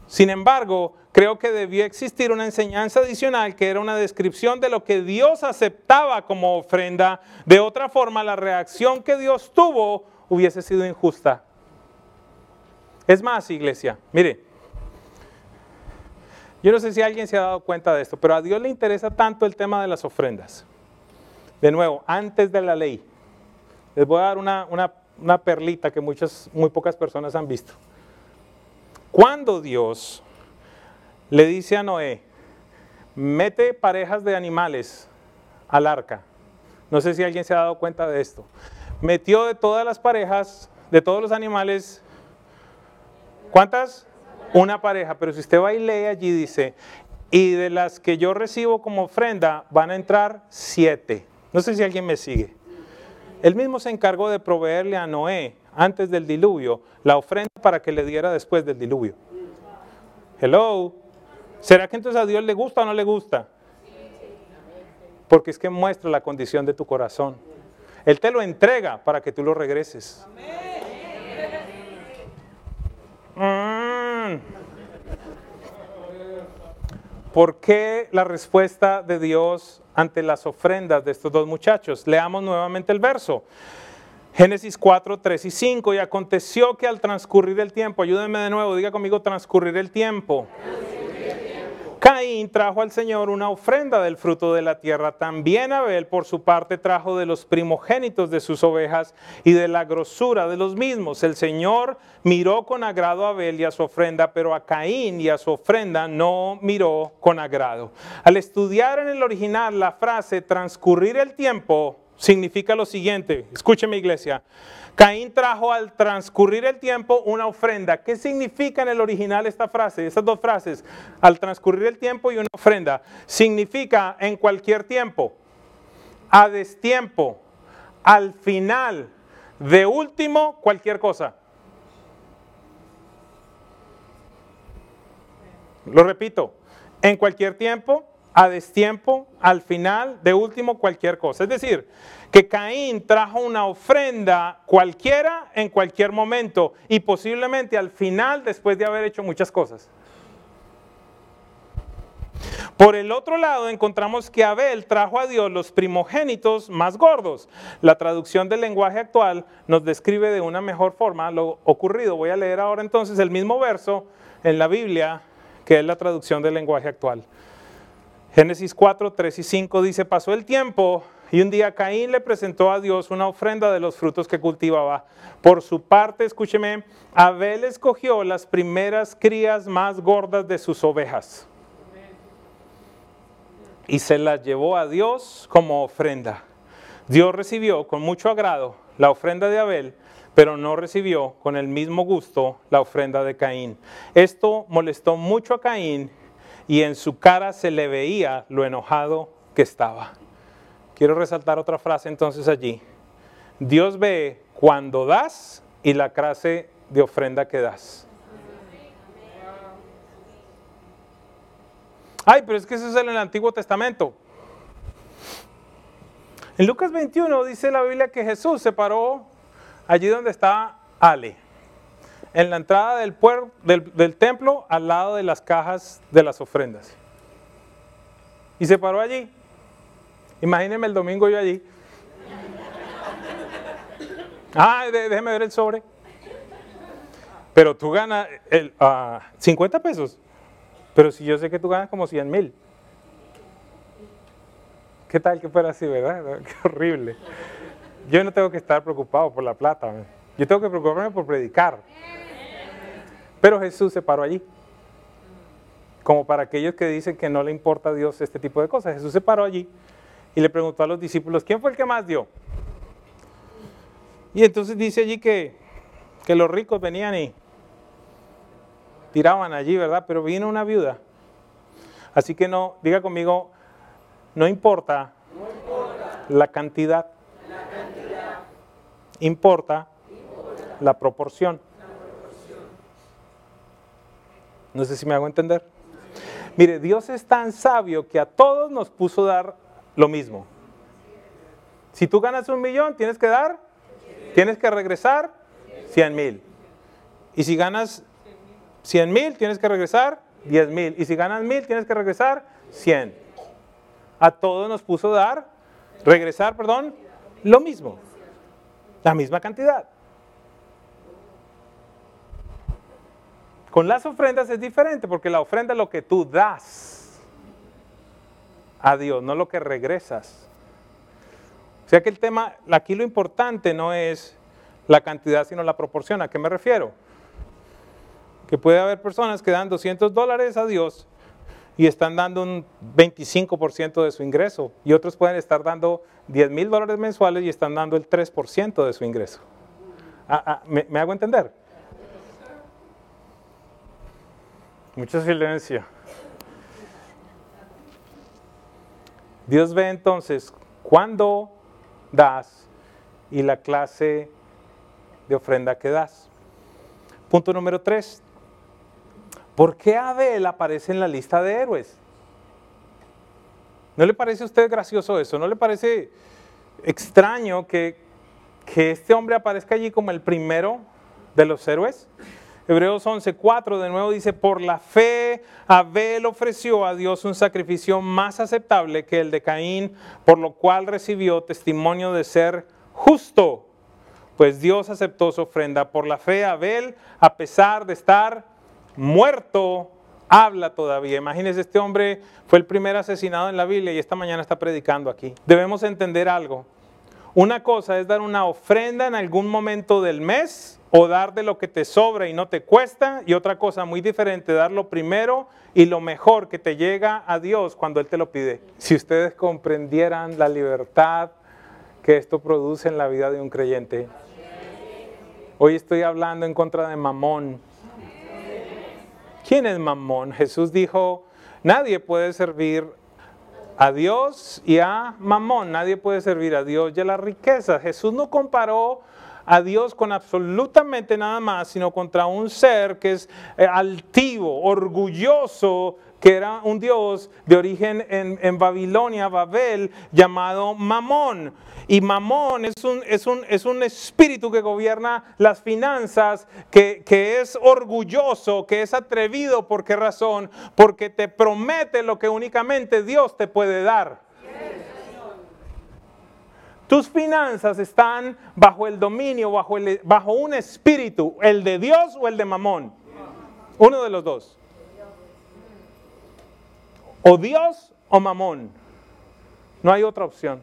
Sin 0.07 0.31
embargo, 0.31 0.95
creo 1.11 1.41
que 1.41 1.51
debió 1.51 1.85
existir 1.85 2.31
una 2.31 2.45
enseñanza 2.45 3.01
adicional 3.01 3.57
que 3.57 3.69
era 3.69 3.81
una 3.81 3.97
descripción 3.97 4.61
de 4.61 4.69
lo 4.69 4.85
que 4.85 5.03
Dios 5.03 5.43
aceptaba 5.43 6.25
como 6.27 6.57
ofrenda. 6.57 7.21
De 7.47 7.59
otra 7.59 7.89
forma, 7.89 8.23
la 8.23 8.37
reacción 8.37 9.03
que 9.03 9.17
Dios 9.17 9.51
tuvo 9.53 10.05
hubiese 10.29 10.63
sido 10.63 10.87
injusta. 10.87 11.43
Es 13.09 13.25
más, 13.25 13.51
iglesia, 13.51 13.99
mire, 14.13 14.50
yo 16.63 16.73
no 16.73 16.81
sé 16.81 16.93
si 16.93 17.03
alguien 17.03 17.27
se 17.27 17.37
ha 17.37 17.43
dado 17.43 17.61
cuenta 17.61 17.95
de 17.95 18.03
esto, 18.03 18.17
pero 18.17 18.35
a 18.35 18.43
Dios 18.43 18.61
le 18.61 18.69
interesa 18.69 19.11
tanto 19.11 19.47
el 19.47 19.57
tema 19.57 19.81
de 19.83 19.89
las 19.89 20.05
ofrendas. 20.05 20.65
De 21.61 21.71
nuevo, 21.71 22.03
antes 22.07 22.51
de 22.53 22.63
la 22.63 22.77
ley, 22.77 23.05
Les 23.97 24.07
voy 24.07 24.21
a 24.21 24.27
dar 24.27 24.39
una, 24.39 24.67
una 25.19 25.39
perlita 25.39 25.91
que 25.91 26.01
muchas, 26.01 26.49
muy 26.53 26.71
pocas 26.71 26.97
personas 26.97 27.35
han 27.35 27.49
visto. 27.49 27.73
Cuando 29.11 29.61
Dios 29.61 30.23
le 31.29 31.47
dice 31.47 31.77
a 31.77 31.83
Noé, 31.83 32.23
mete 33.15 33.75
parejas 33.75 34.25
de 34.25 34.37
animales 34.37 35.09
al 35.69 35.87
arca. 35.87 36.23
No 36.91 37.01
sé 37.01 37.15
si 37.15 37.23
alguien 37.23 37.45
se 37.45 37.55
ha 37.55 37.59
dado 37.59 37.79
cuenta 37.79 38.07
de 38.07 38.21
esto. 38.21 38.45
Metió 39.01 39.45
de 39.45 39.55
todas 39.55 39.85
las 39.85 39.99
parejas, 39.99 40.71
de 40.91 41.03
todos 41.03 41.23
los 41.23 41.33
animales, 41.33 42.03
¿cuántas? 43.51 44.07
Una 44.53 44.81
pareja, 44.81 45.17
pero 45.17 45.33
si 45.33 45.41
usted 45.41 45.61
va 45.61 45.73
y 45.73 45.79
lee 45.79 46.07
allí 46.07 46.33
dice, 46.33 46.75
y 47.31 47.53
de 47.53 47.71
las 47.71 48.01
que 48.01 48.19
yo 48.19 48.35
recibo 48.35 48.83
como 48.83 49.05
ofrenda 49.05 49.65
van 49.71 49.91
a 49.91 49.95
entrar 49.95 50.45
siete. 50.49 51.27
No 51.53 51.61
sé 51.61 51.75
si 51.75 51.83
alguien 51.83 52.05
me 52.05 52.17
sigue. 52.17 52.55
Él 53.43 53.55
mismo 53.55 53.79
se 53.79 53.91
encargó 53.91 54.29
de 54.29 54.41
proveerle 54.41 54.97
a 54.97 55.07
Noé, 55.07 55.57
antes 55.75 56.11
del 56.11 56.27
diluvio, 56.27 56.83
la 57.05 57.17
ofrenda 57.17 57.51
para 57.63 57.81
que 57.81 57.93
le 57.93 58.05
diera 58.05 58.33
después 58.33 58.65
del 58.65 58.79
diluvio. 58.79 59.15
Hello. 60.41 60.95
¿Será 61.61 61.87
que 61.89 61.97
entonces 61.97 62.21
a 62.21 62.27
Dios 62.27 62.43
le 62.43 62.55
gusta 62.55 62.83
o 62.83 62.85
no 62.85 62.95
le 62.95 63.05
gusta? 63.05 63.49
Porque 65.29 65.53
es 65.53 65.59
que 65.59 65.71
muestra 65.71 66.11
la 66.11 66.23
condición 66.23 66.67
de 66.67 66.75
tu 66.75 66.85
corazón. 66.85 67.37
Él 68.05 68.19
te 68.19 68.31
lo 68.31 68.43
entrega 68.43 69.05
para 69.05 69.21
que 69.21 69.31
tú 69.31 69.45
lo 69.45 69.55
regreses. 69.55 70.27
Mm. 73.37 74.00
¿Por 77.33 77.57
qué 77.57 78.09
la 78.11 78.25
respuesta 78.25 79.03
de 79.03 79.19
Dios 79.19 79.83
ante 79.95 80.23
las 80.23 80.47
ofrendas 80.47 81.05
de 81.05 81.13
estos 81.13 81.31
dos 81.31 81.47
muchachos? 81.47 82.07
Leamos 82.07 82.43
nuevamente 82.43 82.93
el 82.93 82.99
verso. 82.99 83.45
Génesis 84.35 84.77
4, 84.77 85.19
3 85.19 85.45
y 85.45 85.51
5. 85.51 85.95
Y 85.95 85.99
aconteció 85.99 86.77
que 86.77 86.87
al 86.87 87.01
transcurrir 87.01 87.61
el 87.61 87.73
tiempo, 87.73 88.03
ayúdenme 88.03 88.39
de 88.41 88.51
nuevo, 88.51 88.75
diga 88.75 88.91
conmigo 88.91 89.23
transcurrir 89.23 89.77
el 89.77 89.91
tiempo. 89.91 90.47
Caín 92.01 92.49
trajo 92.49 92.81
al 92.81 92.91
Señor 92.91 93.29
una 93.29 93.51
ofrenda 93.51 94.03
del 94.03 94.17
fruto 94.17 94.55
de 94.55 94.63
la 94.63 94.81
tierra. 94.81 95.19
También 95.19 95.71
Abel, 95.71 96.07
por 96.07 96.25
su 96.25 96.43
parte, 96.43 96.79
trajo 96.79 97.19
de 97.19 97.27
los 97.27 97.45
primogénitos 97.45 98.31
de 98.31 98.41
sus 98.41 98.65
ovejas 98.65 99.15
y 99.45 99.53
de 99.53 99.69
la 99.69 99.85
grosura 99.85 100.49
de 100.49 100.57
los 100.57 100.77
mismos. 100.77 101.23
El 101.23 101.37
Señor 101.37 101.99
miró 102.23 102.65
con 102.65 102.85
agrado 102.85 103.27
a 103.27 103.31
Abel 103.31 103.61
y 103.61 103.65
a 103.65 103.71
su 103.71 103.83
ofrenda, 103.83 104.33
pero 104.33 104.55
a 104.55 104.65
Caín 104.65 105.21
y 105.21 105.29
a 105.29 105.37
su 105.37 105.51
ofrenda 105.51 106.09
no 106.09 106.59
miró 106.63 107.13
con 107.21 107.39
agrado. 107.39 107.93
Al 108.25 108.39
estudiar 108.39 108.99
en 109.01 109.09
el 109.09 109.23
original 109.23 109.79
la 109.79 109.93
frase 109.93 110.41
transcurrir 110.41 111.19
el 111.19 111.35
tiempo, 111.35 111.99
significa 112.17 112.75
lo 112.75 112.87
siguiente. 112.87 113.47
Escúcheme 113.53 113.99
iglesia. 113.99 114.43
Caín 115.01 115.33
trajo 115.33 115.73
al 115.73 115.95
transcurrir 115.95 116.67
el 116.67 116.79
tiempo 116.79 117.23
una 117.25 117.47
ofrenda. 117.47 118.03
¿Qué 118.03 118.17
significa 118.17 118.83
en 118.83 118.89
el 118.89 119.01
original 119.01 119.47
esta 119.47 119.67
frase? 119.67 120.07
Estas 120.07 120.23
dos 120.23 120.39
frases, 120.39 120.85
al 121.23 121.41
transcurrir 121.41 121.87
el 121.87 121.99
tiempo 121.99 122.31
y 122.31 122.37
una 122.37 122.49
ofrenda. 122.53 123.01
Significa 123.25 124.19
en 124.21 124.37
cualquier 124.37 124.85
tiempo, 124.85 125.33
a 126.29 126.51
destiempo, 126.51 127.41
al 128.03 128.35
final, 128.35 129.09
de 129.59 129.87
último, 129.87 130.61
cualquier 130.61 130.99
cosa. 130.99 131.35
Lo 135.87 136.05
repito, 136.05 136.53
en 137.01 137.17
cualquier 137.17 137.55
tiempo, 137.57 138.05
a 138.41 138.49
destiempo, 138.49 139.27
al 139.39 139.61
final, 139.61 140.19
de 140.23 140.33
último, 140.33 140.79
cualquier 140.79 141.19
cosa. 141.19 141.43
Es 141.43 141.51
decir, 141.51 141.87
que 142.31 142.49
Caín 142.49 143.07
trajo 143.07 143.39
una 143.39 143.67
ofrenda 143.67 144.63
cualquiera 144.65 145.51
en 145.55 145.69
cualquier 145.69 146.11
momento 146.11 146.73
y 146.89 147.01
posiblemente 147.01 147.77
al 147.77 147.91
final 147.91 148.43
después 148.43 148.79
de 148.79 148.87
haber 148.87 149.05
hecho 149.05 149.23
muchas 149.23 149.53
cosas. 149.53 149.91
Por 152.79 152.97
el 152.97 153.13
otro 153.13 153.37
lado, 153.37 153.69
encontramos 153.69 154.31
que 154.31 154.43
Abel 154.43 154.87
trajo 154.87 155.21
a 155.21 155.27
Dios 155.27 155.51
los 155.51 155.71
primogénitos 155.71 156.71
más 156.71 156.97
gordos. 156.97 157.47
La 157.83 157.99
traducción 157.99 158.49
del 158.49 158.63
lenguaje 158.63 159.01
actual 159.01 159.45
nos 159.67 159.85
describe 159.85 160.31
de 160.31 160.41
una 160.41 160.63
mejor 160.63 160.95
forma 160.95 161.31
lo 161.31 161.59
ocurrido. 161.65 162.17
Voy 162.17 162.31
a 162.31 162.39
leer 162.39 162.59
ahora 162.59 162.81
entonces 162.81 163.19
el 163.19 163.31
mismo 163.31 163.59
verso 163.59 164.07
en 164.45 164.59
la 164.59 164.67
Biblia, 164.67 165.21
que 165.67 165.81
es 165.81 165.85
la 165.85 165.97
traducción 165.97 166.41
del 166.41 166.55
lenguaje 166.55 166.89
actual. 166.89 167.27
Génesis 168.35 168.75
4, 168.75 169.13
3 169.13 169.39
y 169.41 169.43
5 169.43 169.83
dice, 169.83 170.05
pasó 170.05 170.33
el 170.33 170.45
tiempo 170.45 171.03
y 171.33 171.41
un 171.41 171.51
día 171.51 171.75
Caín 171.75 172.13
le 172.13 172.21
presentó 172.21 172.71
a 172.71 172.81
Dios 172.81 173.11
una 173.11 173.27
ofrenda 173.27 173.73
de 173.73 173.81
los 173.81 173.97
frutos 173.97 174.29
que 174.29 174.39
cultivaba. 174.39 175.05
Por 175.43 175.63
su 175.63 175.83
parte, 175.83 176.25
escúcheme, 176.25 176.85
Abel 177.13 177.65
escogió 177.65 178.23
las 178.23 178.47
primeras 178.47 179.17
crías 179.19 179.67
más 179.67 180.01
gordas 180.01 180.47
de 180.47 180.59
sus 180.59 180.85
ovejas 180.85 181.49
y 183.89 183.99
se 183.99 184.19
las 184.19 184.45
llevó 184.45 184.77
a 184.77 184.87
Dios 184.87 185.49
como 185.51 185.83
ofrenda. 185.83 186.45
Dios 187.09 187.35
recibió 187.35 187.89
con 187.89 188.01
mucho 188.01 188.31
agrado 188.31 188.77
la 188.97 189.11
ofrenda 189.11 189.49
de 189.49 189.59
Abel, 189.59 189.95
pero 190.37 190.57
no 190.57 190.77
recibió 190.77 191.35
con 191.43 191.57
el 191.57 191.67
mismo 191.67 192.05
gusto 192.05 192.61
la 192.71 192.81
ofrenda 192.81 193.25
de 193.25 193.37
Caín. 193.37 193.77
Esto 194.15 194.67
molestó 194.69 195.17
mucho 195.17 195.55
a 195.55 195.61
Caín 195.61 196.13
y 196.71 196.85
en 196.85 196.95
su 196.95 197.19
cara 197.19 197.53
se 197.53 197.73
le 197.73 197.89
veía 197.89 198.45
lo 198.49 198.65
enojado 198.65 199.29
que 199.57 199.63
estaba. 199.63 200.13
Quiero 200.95 201.17
resaltar 201.17 201.59
otra 201.59 201.81
frase 201.81 202.09
entonces 202.09 202.47
allí. 202.47 202.81
Dios 203.59 203.99
ve 203.99 204.41
cuando 204.55 205.05
das 205.05 205.65
y 205.83 205.95
la 205.95 206.13
clase 206.13 206.71
de 206.89 207.03
ofrenda 207.03 207.49
que 207.49 207.61
das. 207.61 208.07
Ay, 212.25 212.45
pero 212.47 212.57
es 212.57 212.65
que 212.65 212.77
eso 212.77 212.87
es 212.87 212.95
en 212.95 213.09
el 213.09 213.17
Antiguo 213.17 213.51
Testamento. 213.51 214.15
En 216.57 216.69
Lucas 216.69 216.93
21 216.93 217.47
dice 217.47 217.73
la 217.73 217.83
Biblia 217.83 218.13
que 218.13 218.23
Jesús 218.23 218.63
se 218.63 218.71
paró 218.71 219.27
allí 219.89 220.07
donde 220.07 220.31
está 220.31 220.79
Ale 221.01 221.50
en 222.33 222.51
la 222.51 222.57
entrada 222.57 222.99
del, 222.99 223.17
del, 223.95 224.17
templo 224.17 224.67
al 224.69 224.87
lado 224.87 225.17
de 225.17 225.23
las 225.23 225.41
cajas 225.41 226.01
de 226.11 226.23
las 226.23 226.41
ofrendas. 226.41 226.95
Y 228.59 228.67
se 228.67 228.79
paró 228.79 229.01
allí. 229.01 229.31
Imagínense 230.41 230.87
el 230.87 230.95
domingo 230.95 231.29
yo 231.29 231.39
allí. 231.39 231.63
Ah, 234.55 234.87
déjeme 234.93 235.33
ver 235.33 235.43
el 235.43 235.51
sobre. 235.51 235.83
Pero 237.55 237.77
tú 237.77 237.91
ganas 237.91 238.29
el, 238.51 238.73
50 239.39 239.77
ah, 239.77 239.83
pesos. 239.83 240.19
Pero 240.95 241.11
si 241.11 241.25
yo 241.25 241.37
sé 241.39 241.51
que 241.51 241.59
tú 241.59 241.69
ganas 241.69 241.89
como 241.89 242.07
100 242.07 242.31
mil. 242.31 242.55
¿Qué 245.09 245.19
tal 245.19 245.41
que 245.41 245.49
fuera 245.49 245.71
así, 245.71 245.87
verdad? 245.87 246.41
Qué 246.45 246.55
horrible. 246.65 247.17
Yo 248.09 248.23
no 248.23 248.33
tengo 248.33 248.51
que 248.51 248.57
estar 248.57 248.83
preocupado 248.83 249.33
por 249.33 249.43
la 249.43 249.55
plata. 249.55 249.93
Yo 250.41 250.47
tengo 250.47 250.63
que 250.63 250.71
preocuparme 250.71 251.11
por 251.11 251.27
predicar. 251.27 251.83
Pero 253.43 253.61
Jesús 253.61 253.93
se 253.93 254.01
paró 254.01 254.23
allí. 254.23 254.43
Como 256.03 256.25
para 256.25 256.45
aquellos 256.45 256.75
que 256.77 256.87
dicen 256.87 257.15
que 257.19 257.29
no 257.29 257.43
le 257.43 257.51
importa 257.51 257.91
a 257.91 257.93
Dios 257.93 258.23
este 258.23 258.39
tipo 258.39 258.63
de 258.63 258.69
cosas. 258.69 258.95
Jesús 258.95 259.13
se 259.13 259.21
paró 259.21 259.45
allí 259.45 259.69
y 260.35 260.41
le 260.41 260.49
preguntó 260.49 260.83
a 260.83 260.87
los 260.87 260.99
discípulos, 260.99 261.45
¿quién 261.45 261.61
fue 261.61 261.73
el 261.73 261.77
que 261.77 261.85
más 261.85 262.07
dio? 262.07 262.27
Y 264.33 264.43
entonces 264.43 264.79
dice 264.79 265.03
allí 265.03 265.19
que, 265.19 265.59
que 266.25 266.35
los 266.35 266.51
ricos 266.51 266.81
venían 266.81 267.15
y 267.17 267.35
tiraban 269.13 269.53
allí, 269.53 269.77
¿verdad? 269.77 270.07
Pero 270.09 270.23
vino 270.23 270.49
una 270.49 270.65
viuda. 270.65 270.97
Así 272.15 272.35
que 272.35 272.49
no, 272.49 272.77
diga 272.83 273.03
conmigo, 273.03 273.51
no 274.35 274.49
importa, 274.49 275.13
la, 276.31 276.49
cantidad, 276.49 277.09
importa, 279.19 279.90
la 280.81 280.99
proporción. 280.99 281.61
No 284.73 284.85
sé 284.85 284.97
si 284.97 285.07
me 285.07 285.15
hago 285.15 285.27
entender. 285.27 285.65
Mire, 286.57 286.79
Dios 286.79 287.09
es 287.09 287.25
tan 287.25 287.53
sabio 287.53 288.09
que 288.09 288.19
a 288.19 288.27
todos 288.27 288.71
nos 288.71 288.91
puso 288.91 289.25
dar 289.25 289.55
lo 289.97 290.09
mismo. 290.09 290.47
Si 291.93 292.07
tú 292.07 292.21
ganas 292.21 292.49
un 292.49 292.61
millón, 292.61 292.97
tienes 292.97 293.19
que 293.19 293.27
dar, 293.27 293.59
tienes 294.35 294.59
que 294.59 294.71
regresar 294.71 295.33
100 295.89 296.15
mil. 296.15 296.43
Y 297.35 297.45
si 297.45 297.57
ganas 297.57 298.05
100 298.83 299.13
mil, 299.13 299.37
tienes 299.37 299.59
que 299.59 299.69
regresar 299.69 300.21
10 300.45 300.69
mil. 300.69 300.95
Y 300.99 301.05
si 301.05 301.17
ganas 301.17 301.43
mil, 301.43 301.67
tienes 301.67 301.85
que 301.85 301.95
regresar 301.95 302.45
100. 302.71 303.15
A 304.19 304.31
todos 304.31 304.69
nos 304.69 304.83
puso 304.83 305.11
dar, 305.11 305.49
regresar, 306.05 306.57
perdón, 306.57 306.95
lo 307.43 307.61
mismo. 307.61 307.99
La 309.03 309.15
misma 309.15 309.41
cantidad. 309.41 309.89
Con 313.71 313.87
las 313.87 314.05
ofrendas 314.05 314.51
es 314.51 314.59
diferente 314.59 315.07
porque 315.07 315.31
la 315.31 315.41
ofrenda 315.41 315.75
es 315.75 315.79
lo 315.79 315.89
que 315.89 316.03
tú 316.03 316.25
das 316.25 317.21
a 318.81 318.97
Dios, 318.97 319.23
no 319.23 319.35
lo 319.35 319.49
que 319.49 319.61
regresas. 319.61 320.49
sea 321.87 322.03
que 322.03 322.09
el 322.09 322.19
tema, 322.19 322.55
aquí 322.71 322.95
lo 322.95 323.05
importante 323.05 323.73
no 323.75 323.93
es 323.93 324.37
la 324.89 325.01
cantidad, 325.03 325.47
sino 325.47 325.63
la 325.63 325.77
proporción. 325.77 326.21
¿A 326.21 326.29
qué 326.29 326.39
me 326.39 326.49
refiero? 326.49 326.93
Que 328.49 328.59
puede 328.59 328.81
haber 328.81 329.01
personas 329.01 329.43
que 329.43 329.53
dan 329.53 329.69
200 329.69 330.13
dólares 330.13 330.57
a 330.57 330.67
Dios 330.67 331.07
y 331.77 331.87
están 331.87 332.17
dando 332.17 332.43
un 332.43 332.67
25% 332.97 334.03
de 334.03 334.11
su 334.11 334.25
ingreso. 334.25 334.73
Y 334.85 334.95
otros 334.95 335.17
pueden 335.17 335.37
estar 335.37 335.63
dando 335.63 336.03
10 336.27 336.51
mil 336.51 336.71
dólares 336.71 336.99
mensuales 336.99 337.45
y 337.45 337.49
están 337.49 337.77
dando 337.77 337.97
el 337.97 338.09
3% 338.09 338.85
de 338.85 338.93
su 338.93 339.05
ingreso. 339.05 339.41
Ah, 340.29 340.43
ah, 340.45 340.63
¿me, 340.67 340.87
¿Me 340.89 340.99
hago 340.99 341.13
entender? 341.13 341.53
Mucho 344.97 345.23
silencio. 345.23 345.85
Dios 349.47 349.73
ve 349.73 349.89
entonces 349.89 350.53
cuándo 350.83 351.51
das 352.11 352.67
y 353.31 353.43
la 353.43 353.59
clase 353.59 354.29
de 355.29 355.35
ofrenda 355.35 355.79
que 355.79 355.91
das. 355.91 356.29
Punto 357.29 357.53
número 357.53 357.81
tres. 357.81 358.21
¿Por 359.55 359.77
qué 359.77 359.97
Abel 359.97 360.45
aparece 360.47 360.91
en 360.91 360.99
la 360.99 361.07
lista 361.07 361.41
de 361.41 361.53
héroes? 361.53 361.97
¿No 363.97 364.07
le 364.07 364.15
parece 364.15 364.43
a 364.43 364.47
usted 364.47 364.69
gracioso 364.69 365.21
eso? 365.21 365.39
¿No 365.39 365.47
le 365.47 365.55
parece 365.55 366.11
extraño 366.83 367.67
que, 367.67 367.97
que 368.65 368.91
este 368.91 369.15
hombre 369.15 369.37
aparezca 369.37 369.77
allí 369.77 369.91
como 369.91 370.11
el 370.11 370.21
primero 370.21 370.81
de 371.37 371.45
los 371.45 371.67
héroes? 371.69 372.09
Hebreos 372.71 373.05
11:4 373.05 373.81
de 373.81 373.91
nuevo 373.91 374.13
dice, 374.13 374.33
por 374.33 374.61
la 374.61 374.79
fe 374.79 375.43
Abel 375.67 376.25
ofreció 376.25 376.87
a 376.87 376.95
Dios 376.95 377.25
un 377.25 377.35
sacrificio 377.35 378.01
más 378.01 378.39
aceptable 378.39 379.05
que 379.05 379.19
el 379.19 379.33
de 379.33 379.43
Caín, 379.43 379.97
por 380.25 380.39
lo 380.39 380.53
cual 380.53 380.87
recibió 380.87 381.43
testimonio 381.43 382.13
de 382.13 382.23
ser 382.23 382.69
justo, 382.93 383.67
pues 384.37 384.61
Dios 384.61 384.89
aceptó 384.89 385.33
su 385.33 385.43
ofrenda. 385.43 385.91
Por 385.91 386.07
la 386.07 386.17
fe 386.17 386.45
Abel, 386.45 386.95
a 387.19 387.37
pesar 387.37 387.87
de 387.87 387.95
estar 387.95 388.45
muerto, 388.95 389.91
habla 390.29 390.73
todavía. 390.73 391.19
Imagínense, 391.19 391.63
este 391.63 391.81
hombre 391.81 392.21
fue 392.47 392.61
el 392.61 392.67
primer 392.67 392.95
asesinado 392.95 393.49
en 393.49 393.57
la 393.57 393.65
Biblia 393.65 393.93
y 393.93 393.99
esta 393.99 394.15
mañana 394.15 394.43
está 394.43 394.61
predicando 394.61 395.11
aquí. 395.11 395.35
Debemos 395.45 395.83
entender 395.83 396.29
algo. 396.29 396.67
Una 397.35 397.65
cosa 397.65 397.99
es 397.99 398.07
dar 398.07 398.21
una 398.21 398.45
ofrenda 398.45 399.09
en 399.09 399.17
algún 399.17 399.49
momento 399.49 400.03
del 400.03 400.21
mes 400.21 400.80
o 400.91 401.07
dar 401.07 401.35
de 401.35 401.43
lo 401.43 401.59
que 401.59 401.69
te 401.69 401.85
sobra 401.85 402.29
y 402.29 402.33
no 402.33 402.49
te 402.49 402.63
cuesta, 402.63 403.23
y 403.27 403.35
otra 403.35 403.59
cosa 403.59 403.85
muy 403.85 404.01
diferente, 404.01 404.53
dar 404.53 404.73
lo 404.73 404.89
primero 404.89 405.49
y 405.73 405.87
lo 405.87 406.01
mejor 406.01 406.49
que 406.49 406.59
te 406.59 406.77
llega 406.77 407.23
a 407.27 407.39
Dios 407.39 407.77
cuando 407.77 408.01
Él 408.01 408.07
te 408.07 408.17
lo 408.17 408.31
pide. 408.33 408.61
Si 408.79 408.95
ustedes 408.95 409.35
comprendieran 409.35 410.39
la 410.39 410.49
libertad 410.49 411.31
que 412.03 412.17
esto 412.17 412.41
produce 412.41 412.89
en 412.89 412.99
la 412.99 413.09
vida 413.09 413.31
de 413.31 413.41
un 413.41 413.51
creyente. 413.51 414.09
Hoy 415.59 415.77
estoy 415.77 416.03
hablando 416.03 416.47
en 416.47 416.55
contra 416.55 416.89
de 416.89 416.97
Mamón. 416.97 417.61
¿Quién 419.47 419.67
es 419.67 419.79
Mamón? 419.79 420.33
Jesús 420.33 420.73
dijo, 420.73 421.25
nadie 421.63 422.01
puede 422.01 422.33
servir 422.33 422.87
a 423.77 423.93
Dios 423.93 424.63
y 424.65 424.79
a 424.79 425.15
Mamón, 425.19 425.73
nadie 425.73 425.97
puede 425.97 426.21
servir 426.21 426.55
a 426.55 426.65
Dios 426.65 426.93
y 426.97 427.01
a 427.01 427.05
la 427.05 427.17
riqueza. 427.17 427.79
Jesús 427.79 428.13
no 428.13 428.31
comparó 428.31 429.03
a 429.51 429.63
Dios 429.63 429.97
con 429.97 430.13
absolutamente 430.13 431.19
nada 431.19 431.41
más, 431.41 431.67
sino 431.67 431.91
contra 431.91 432.25
un 432.27 432.49
ser 432.49 433.01
que 433.01 433.11
es 433.11 433.29
eh, 433.59 433.67
altivo, 433.67 434.63
orgulloso, 434.63 435.97
que 436.21 436.37
era 436.37 436.61
un 436.63 436.79
dios 436.79 437.31
de 437.47 437.57
origen 437.57 438.07
en, 438.09 438.59
Babilonia, 438.59 439.27
Babel, 439.27 439.91
llamado 440.13 440.75
Mamón. 440.77 441.53
Y 441.89 442.01
Mamón 442.01 442.65
es 442.65 442.85
un, 442.85 443.03
es 443.05 443.27
un, 443.27 443.45
es 443.49 443.65
un 443.65 443.83
espíritu 443.83 444.53
que 444.53 444.61
gobierna 444.61 445.35
las 445.37 445.61
finanzas, 445.61 446.47
que, 446.71 447.03
que, 447.05 447.41
es 447.41 447.59
orgulloso, 447.61 448.67
que 448.69 448.83
es 448.83 448.95
atrevido. 448.95 449.67
¿Por 449.67 449.83
qué 449.83 449.97
razón? 449.97 450.49
Porque 450.77 451.11
te 451.11 451.27
promete 451.27 452.05
lo 452.05 452.21
que 452.21 452.29
únicamente 452.29 453.03
Dios 453.03 453.37
te 453.37 453.49
puede 453.49 453.83
dar. 453.83 454.30
Tus 456.91 457.09
finanzas 457.09 457.79
están 457.79 458.37
bajo 458.57 458.85
el 458.89 458.99
dominio, 458.99 459.53
bajo, 459.53 460.33
un 460.33 460.55
espíritu, 460.55 461.37
el 461.41 461.63
de 461.63 461.79
Dios 461.79 462.17
o 462.21 462.27
el 462.27 462.37
de 462.37 462.45
Mamón. 462.45 462.93
Uno 463.79 464.03
de 464.03 464.11
los 464.11 464.25
dos. 464.25 464.59
O 467.23 467.37
Dios 467.39 467.93
o 468.09 468.19
Mamón. 468.19 468.73
No 469.85 469.93
hay 469.93 470.03
otra 470.03 470.25
opción. 470.25 470.61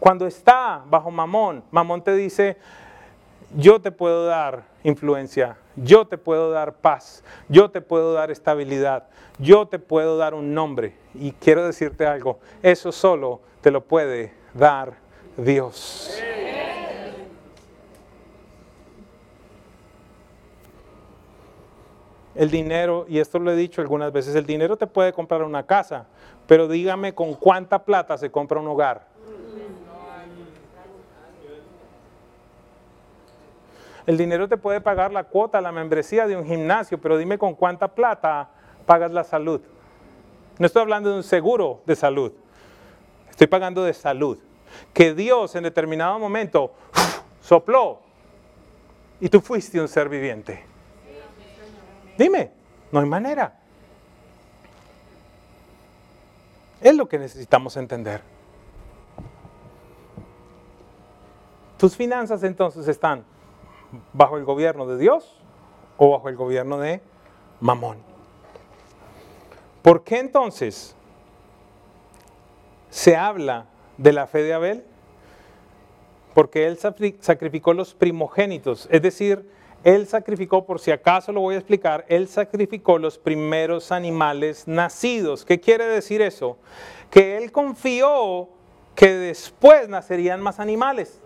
Cuando 0.00 0.26
está 0.26 0.82
bajo 0.88 1.10
Mamón, 1.10 1.62
Mamón 1.70 2.02
te 2.02 2.16
dice, 2.16 2.56
yo 3.54 3.82
te 3.82 3.92
puedo 3.92 4.24
dar 4.24 4.64
influencia, 4.82 5.58
yo 5.76 6.06
te 6.06 6.16
puedo 6.16 6.50
dar 6.50 6.72
paz, 6.72 7.22
yo 7.50 7.70
te 7.70 7.82
puedo 7.82 8.14
dar 8.14 8.30
estabilidad, 8.30 9.08
yo 9.38 9.68
te 9.68 9.78
puedo 9.78 10.16
dar 10.16 10.32
un 10.32 10.54
nombre. 10.54 10.96
Y 11.12 11.32
quiero 11.32 11.66
decirte 11.66 12.06
algo, 12.06 12.38
eso 12.62 12.92
solo 12.92 13.42
te 13.60 13.70
lo 13.70 13.82
puede 13.82 14.42
dar 14.54 14.94
Dios. 15.36 16.20
El 22.34 22.50
dinero, 22.50 23.06
y 23.08 23.20
esto 23.20 23.38
lo 23.38 23.52
he 23.52 23.56
dicho 23.56 23.80
algunas 23.80 24.12
veces, 24.12 24.34
el 24.34 24.44
dinero 24.44 24.76
te 24.76 24.88
puede 24.88 25.12
comprar 25.12 25.42
una 25.42 25.64
casa, 25.64 26.06
pero 26.48 26.66
dígame 26.66 27.14
con 27.14 27.34
cuánta 27.34 27.84
plata 27.84 28.18
se 28.18 28.30
compra 28.30 28.58
un 28.58 28.66
hogar. 28.66 29.06
El 34.06 34.18
dinero 34.18 34.48
te 34.48 34.56
puede 34.56 34.80
pagar 34.80 35.12
la 35.12 35.24
cuota, 35.24 35.60
la 35.60 35.72
membresía 35.72 36.26
de 36.26 36.36
un 36.36 36.44
gimnasio, 36.44 37.00
pero 37.00 37.16
dime 37.16 37.38
con 37.38 37.54
cuánta 37.54 37.88
plata 37.88 38.50
pagas 38.84 39.12
la 39.12 39.24
salud. 39.24 39.62
No 40.58 40.66
estoy 40.66 40.82
hablando 40.82 41.10
de 41.10 41.16
un 41.16 41.22
seguro 41.22 41.80
de 41.86 41.96
salud. 41.96 42.32
Estoy 43.34 43.48
pagando 43.48 43.82
de 43.82 43.92
salud. 43.92 44.38
Que 44.92 45.12
Dios 45.12 45.56
en 45.56 45.64
determinado 45.64 46.20
momento 46.20 46.72
sopló 47.40 47.98
y 49.18 49.28
tú 49.28 49.40
fuiste 49.40 49.80
un 49.80 49.88
ser 49.88 50.08
viviente. 50.08 50.64
Dime, 52.16 52.52
no 52.92 53.00
hay 53.00 53.06
manera. 53.06 53.58
Es 56.80 56.94
lo 56.94 57.08
que 57.08 57.18
necesitamos 57.18 57.76
entender. 57.76 58.22
Tus 61.76 61.96
finanzas 61.96 62.44
entonces 62.44 62.86
están 62.86 63.24
bajo 64.12 64.36
el 64.36 64.44
gobierno 64.44 64.86
de 64.86 64.96
Dios 64.96 65.42
o 65.98 66.12
bajo 66.12 66.28
el 66.28 66.36
gobierno 66.36 66.78
de 66.78 67.00
Mamón. 67.58 67.98
¿Por 69.82 70.04
qué 70.04 70.20
entonces 70.20 70.94
se 72.94 73.16
habla 73.16 73.66
de 73.98 74.12
la 74.12 74.28
fe 74.28 74.44
de 74.44 74.54
Abel? 74.54 74.84
Porque 76.32 76.68
él 76.68 76.78
sacrificó 76.78 77.74
los 77.74 77.92
primogénitos, 77.92 78.86
es 78.88 79.02
decir, 79.02 79.50
él 79.82 80.06
sacrificó, 80.06 80.64
por 80.64 80.78
si 80.78 80.92
acaso 80.92 81.32
lo 81.32 81.40
voy 81.40 81.56
a 81.56 81.58
explicar, 81.58 82.04
él 82.08 82.28
sacrificó 82.28 82.96
los 82.98 83.18
primeros 83.18 83.90
animales 83.90 84.68
nacidos. 84.68 85.44
¿Qué 85.44 85.58
quiere 85.58 85.86
decir 85.86 86.22
eso? 86.22 86.56
Que 87.10 87.36
él 87.36 87.50
confió 87.50 88.48
que 88.94 89.12
después 89.12 89.88
nacerían 89.88 90.40
más 90.40 90.60
animales. 90.60 91.20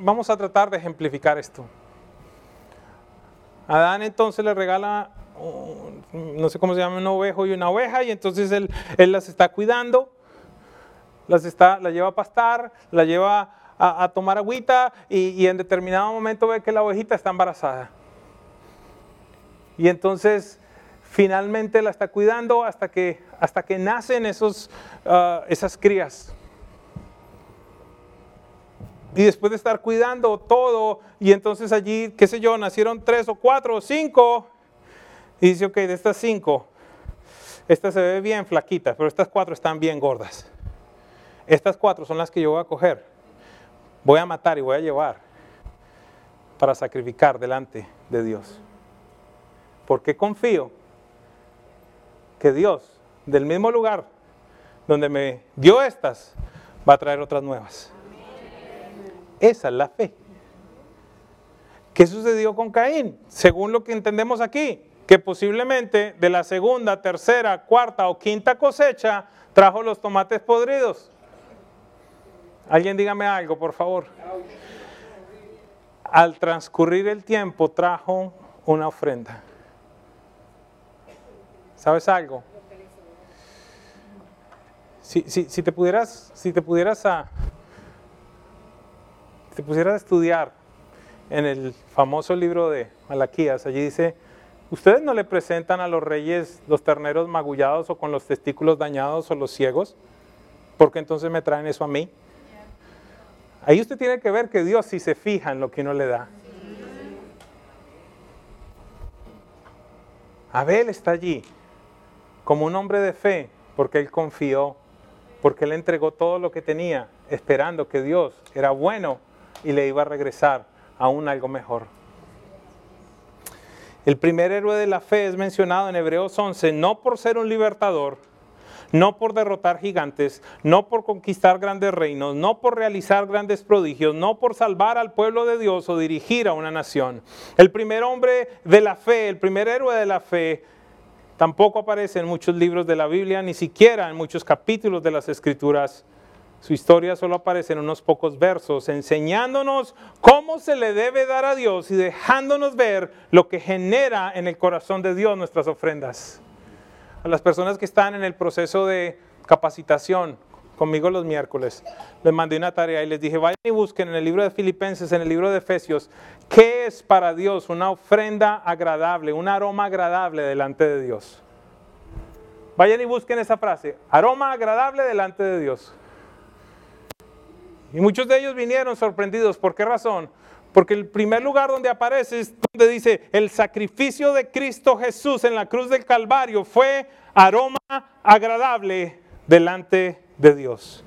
Vamos 0.00 0.28
a 0.30 0.36
tratar 0.36 0.68
de 0.68 0.78
ejemplificar 0.78 1.38
esto. 1.38 1.64
Adán 3.68 4.02
entonces 4.02 4.44
le 4.44 4.52
regala 4.52 5.10
no 6.12 6.48
sé 6.48 6.58
cómo 6.58 6.74
se 6.74 6.80
llama, 6.80 6.98
un 6.98 7.06
ovejo 7.06 7.46
y 7.46 7.52
una 7.52 7.68
oveja, 7.68 8.02
y 8.02 8.10
entonces 8.10 8.50
él, 8.52 8.70
él 8.96 9.12
las 9.12 9.28
está 9.28 9.48
cuidando, 9.50 10.10
las 11.28 11.44
está, 11.44 11.78
la 11.78 11.90
lleva 11.90 12.08
a 12.08 12.14
pastar, 12.14 12.72
la 12.90 13.04
lleva 13.04 13.74
a, 13.78 14.08
tomar 14.14 14.38
agüita, 14.38 14.92
y, 15.08 15.30
y, 15.30 15.46
en 15.46 15.56
determinado 15.56 16.12
momento 16.12 16.46
ve 16.48 16.62
que 16.62 16.72
la 16.72 16.82
ovejita 16.82 17.14
está 17.14 17.30
embarazada. 17.30 17.90
Y 19.76 19.88
entonces 19.88 20.58
finalmente 21.16 21.80
la 21.82 21.90
está 21.90 22.08
cuidando 22.08 22.64
hasta 22.64 22.90
que, 22.90 23.22
hasta 23.40 23.62
que 23.62 23.78
nacen 23.78 24.26
esos, 24.26 24.70
ah, 25.04 25.44
esas 25.48 25.76
crías. 25.76 26.32
Y 29.14 29.22
después 29.24 29.50
de 29.50 29.56
estar 29.56 29.80
cuidando 29.80 30.38
todo, 30.38 31.00
y 31.18 31.32
entonces 31.32 31.72
allí, 31.72 32.12
qué 32.18 32.26
sé 32.26 32.38
yo, 32.38 32.58
nacieron 32.58 33.02
tres 33.02 33.28
o 33.28 33.34
cuatro 33.34 33.76
o 33.76 33.80
cinco, 33.80 34.46
y 35.40 35.48
dice, 35.48 35.66
ok, 35.66 35.74
de 35.74 35.92
estas 35.92 36.16
cinco, 36.16 36.66
esta 37.68 37.92
se 37.92 38.00
ve 38.00 38.20
bien 38.20 38.46
flaquita, 38.46 38.96
pero 38.96 39.08
estas 39.08 39.28
cuatro 39.28 39.54
están 39.54 39.80
bien 39.80 40.00
gordas. 40.00 40.48
Estas 41.46 41.76
cuatro 41.76 42.04
son 42.04 42.18
las 42.18 42.30
que 42.30 42.40
yo 42.40 42.52
voy 42.52 42.60
a 42.60 42.64
coger. 42.64 43.04
Voy 44.04 44.18
a 44.18 44.26
matar 44.26 44.58
y 44.58 44.60
voy 44.60 44.76
a 44.76 44.80
llevar 44.80 45.16
para 46.58 46.74
sacrificar 46.74 47.38
delante 47.38 47.86
de 48.08 48.22
Dios. 48.22 48.60
Porque 49.86 50.16
confío 50.16 50.70
que 52.38 52.52
Dios 52.52 53.00
del 53.26 53.46
mismo 53.46 53.70
lugar 53.70 54.04
donde 54.86 55.08
me 55.08 55.42
dio 55.56 55.82
estas, 55.82 56.34
va 56.88 56.94
a 56.94 56.98
traer 56.98 57.20
otras 57.20 57.42
nuevas. 57.42 57.92
Esa 59.40 59.68
es 59.68 59.74
la 59.74 59.88
fe. 59.88 60.14
¿Qué 61.92 62.06
sucedió 62.06 62.54
con 62.54 62.70
Caín? 62.70 63.18
Según 63.28 63.72
lo 63.72 63.82
que 63.82 63.92
entendemos 63.92 64.40
aquí, 64.40 64.82
que 65.06 65.18
posiblemente 65.18 66.14
de 66.18 66.30
la 66.30 66.42
segunda, 66.42 67.00
tercera, 67.00 67.64
cuarta 67.64 68.08
o 68.08 68.18
quinta 68.18 68.58
cosecha 68.58 69.26
trajo 69.52 69.82
los 69.82 70.00
tomates 70.00 70.40
podridos. 70.40 71.10
Alguien 72.68 72.96
dígame 72.96 73.26
algo, 73.26 73.56
por 73.58 73.72
favor. 73.72 74.06
Al 76.02 76.38
transcurrir 76.38 77.06
el 77.08 77.24
tiempo 77.24 77.70
trajo 77.70 78.32
una 78.64 78.88
ofrenda. 78.88 79.42
¿Sabes 81.76 82.08
algo? 82.08 82.42
Si, 85.02 85.22
si, 85.22 85.62
te 85.62 85.70
pudieras, 85.70 86.32
si 86.34 86.52
te 86.52 86.60
pudieras 86.60 87.06
te 89.54 89.62
pusieras 89.62 89.94
a 89.94 89.96
estudiar 89.96 90.52
en 91.30 91.46
el 91.46 91.72
famoso 91.94 92.34
libro 92.34 92.70
de 92.70 92.90
Malaquías, 93.08 93.64
allí 93.66 93.80
dice, 93.84 94.16
ustedes 94.70 95.02
no 95.02 95.14
le 95.14 95.24
presentan 95.24 95.80
a 95.80 95.88
los 95.88 96.02
reyes 96.02 96.62
los 96.68 96.82
terneros 96.82 97.28
magullados 97.28 97.90
o 97.90 97.96
con 97.96 98.12
los 98.12 98.24
testículos 98.24 98.78
dañados 98.78 99.30
o 99.30 99.34
los 99.34 99.50
ciegos, 99.50 99.96
porque 100.76 100.98
entonces 100.98 101.30
me 101.30 101.42
traen 101.42 101.66
eso 101.66 101.84
a 101.84 101.88
mí. 101.88 102.10
Ahí 103.64 103.80
usted 103.80 103.98
tiene 103.98 104.20
que 104.20 104.30
ver 104.30 104.48
que 104.48 104.62
Dios 104.62 104.86
sí 104.86 105.00
se 105.00 105.14
fija 105.14 105.52
en 105.52 105.60
lo 105.60 105.70
que 105.70 105.80
uno 105.80 105.92
le 105.92 106.06
da. 106.06 106.28
Abel 110.52 110.88
está 110.88 111.10
allí 111.10 111.42
como 112.44 112.64
un 112.66 112.76
hombre 112.76 113.00
de 113.00 113.12
fe 113.12 113.50
porque 113.74 113.98
él 113.98 114.10
confió 114.10 114.76
porque 115.46 115.64
él 115.64 115.72
entregó 115.72 116.12
todo 116.12 116.38
lo 116.38 116.50
que 116.50 116.60
tenía, 116.60 117.08
esperando 117.30 117.88
que 117.88 118.02
Dios 118.02 118.34
era 118.54 118.70
bueno 118.70 119.18
y 119.62 119.72
le 119.72 119.86
iba 119.86 120.02
a 120.02 120.04
regresar 120.04 120.66
aún 120.98 121.28
algo 121.28 121.46
mejor. 121.48 121.84
El 124.06 124.16
primer 124.16 124.52
héroe 124.52 124.76
de 124.76 124.86
la 124.86 125.00
fe 125.00 125.26
es 125.26 125.36
mencionado 125.36 125.88
en 125.88 125.96
Hebreos 125.96 126.38
11, 126.38 126.72
no 126.72 127.00
por 127.00 127.18
ser 127.18 127.36
un 127.36 127.48
libertador, 127.48 128.18
no 128.92 129.18
por 129.18 129.34
derrotar 129.34 129.78
gigantes, 129.78 130.42
no 130.62 130.88
por 130.88 131.04
conquistar 131.04 131.58
grandes 131.58 131.92
reinos, 131.92 132.34
no 132.34 132.60
por 132.60 132.76
realizar 132.76 133.26
grandes 133.26 133.64
prodigios, 133.64 134.14
no 134.14 134.38
por 134.38 134.54
salvar 134.54 134.96
al 134.96 135.12
pueblo 135.12 135.44
de 135.44 135.58
Dios 135.58 135.88
o 135.88 135.98
dirigir 135.98 136.46
a 136.46 136.54
una 136.54 136.70
nación. 136.70 137.20
El 137.58 137.72
primer 137.72 138.04
hombre 138.04 138.48
de 138.64 138.80
la 138.80 138.94
fe, 138.94 139.28
el 139.28 139.38
primer 139.38 139.68
héroe 139.68 139.94
de 139.94 140.06
la 140.06 140.20
fe 140.20 140.64
Tampoco 141.36 141.80
aparece 141.80 142.18
en 142.18 142.26
muchos 142.26 142.54
libros 142.56 142.86
de 142.86 142.96
la 142.96 143.06
Biblia, 143.06 143.42
ni 143.42 143.52
siquiera 143.52 144.08
en 144.08 144.16
muchos 144.16 144.42
capítulos 144.42 145.02
de 145.02 145.10
las 145.10 145.28
Escrituras. 145.28 146.06
Su 146.66 146.72
historia 146.72 147.14
solo 147.14 147.36
aparece 147.36 147.74
en 147.74 147.78
unos 147.78 148.02
pocos 148.02 148.40
versos, 148.40 148.88
enseñándonos 148.88 149.94
cómo 150.20 150.58
se 150.58 150.74
le 150.74 150.94
debe 150.94 151.24
dar 151.24 151.44
a 151.44 151.54
Dios 151.54 151.92
y 151.92 151.94
dejándonos 151.94 152.74
ver 152.74 153.12
lo 153.30 153.46
que 153.46 153.60
genera 153.60 154.32
en 154.34 154.48
el 154.48 154.58
corazón 154.58 155.00
de 155.00 155.14
Dios 155.14 155.38
nuestras 155.38 155.68
ofrendas. 155.68 156.40
A 157.22 157.28
las 157.28 157.40
personas 157.40 157.78
que 157.78 157.84
están 157.84 158.16
en 158.16 158.24
el 158.24 158.34
proceso 158.34 158.84
de 158.84 159.16
capacitación, 159.46 160.38
conmigo 160.76 161.08
los 161.08 161.24
miércoles. 161.24 161.84
Les 162.24 162.34
mandé 162.34 162.56
una 162.56 162.74
tarea 162.74 163.04
y 163.04 163.06
les 163.06 163.20
dije, 163.20 163.38
vayan 163.38 163.54
y 163.62 163.70
busquen 163.70 164.08
en 164.08 164.16
el 164.16 164.24
libro 164.24 164.42
de 164.42 164.50
Filipenses, 164.50 165.12
en 165.12 165.22
el 165.22 165.28
libro 165.28 165.52
de 165.52 165.58
Efesios, 165.58 166.10
qué 166.48 166.86
es 166.86 167.00
para 167.00 167.32
Dios 167.34 167.68
una 167.68 167.92
ofrenda 167.92 168.56
agradable, 168.56 169.32
un 169.32 169.46
aroma 169.46 169.84
agradable 169.84 170.42
delante 170.42 170.82
de 170.82 171.00
Dios. 171.00 171.44
Vayan 172.76 173.00
y 173.00 173.04
busquen 173.04 173.38
esa 173.38 173.56
frase, 173.56 173.96
aroma 174.10 174.50
agradable 174.50 175.04
delante 175.04 175.44
de 175.44 175.60
Dios. 175.60 175.94
Y 177.92 178.00
muchos 178.00 178.28
de 178.28 178.38
ellos 178.38 178.54
vinieron 178.54 178.96
sorprendidos. 178.96 179.58
¿Por 179.58 179.74
qué 179.74 179.84
razón? 179.84 180.28
Porque 180.72 180.94
el 180.94 181.06
primer 181.06 181.42
lugar 181.42 181.70
donde 181.70 181.88
aparece 181.88 182.40
es 182.40 182.54
donde 182.72 182.92
dice, 182.92 183.28
el 183.32 183.48
sacrificio 183.48 184.32
de 184.32 184.50
Cristo 184.50 184.98
Jesús 184.98 185.44
en 185.44 185.54
la 185.54 185.66
cruz 185.66 185.88
del 185.88 186.04
Calvario 186.04 186.64
fue 186.64 187.08
aroma 187.34 187.78
agradable 188.22 189.20
delante 189.46 190.22
de 190.36 190.54
Dios. 190.54 191.02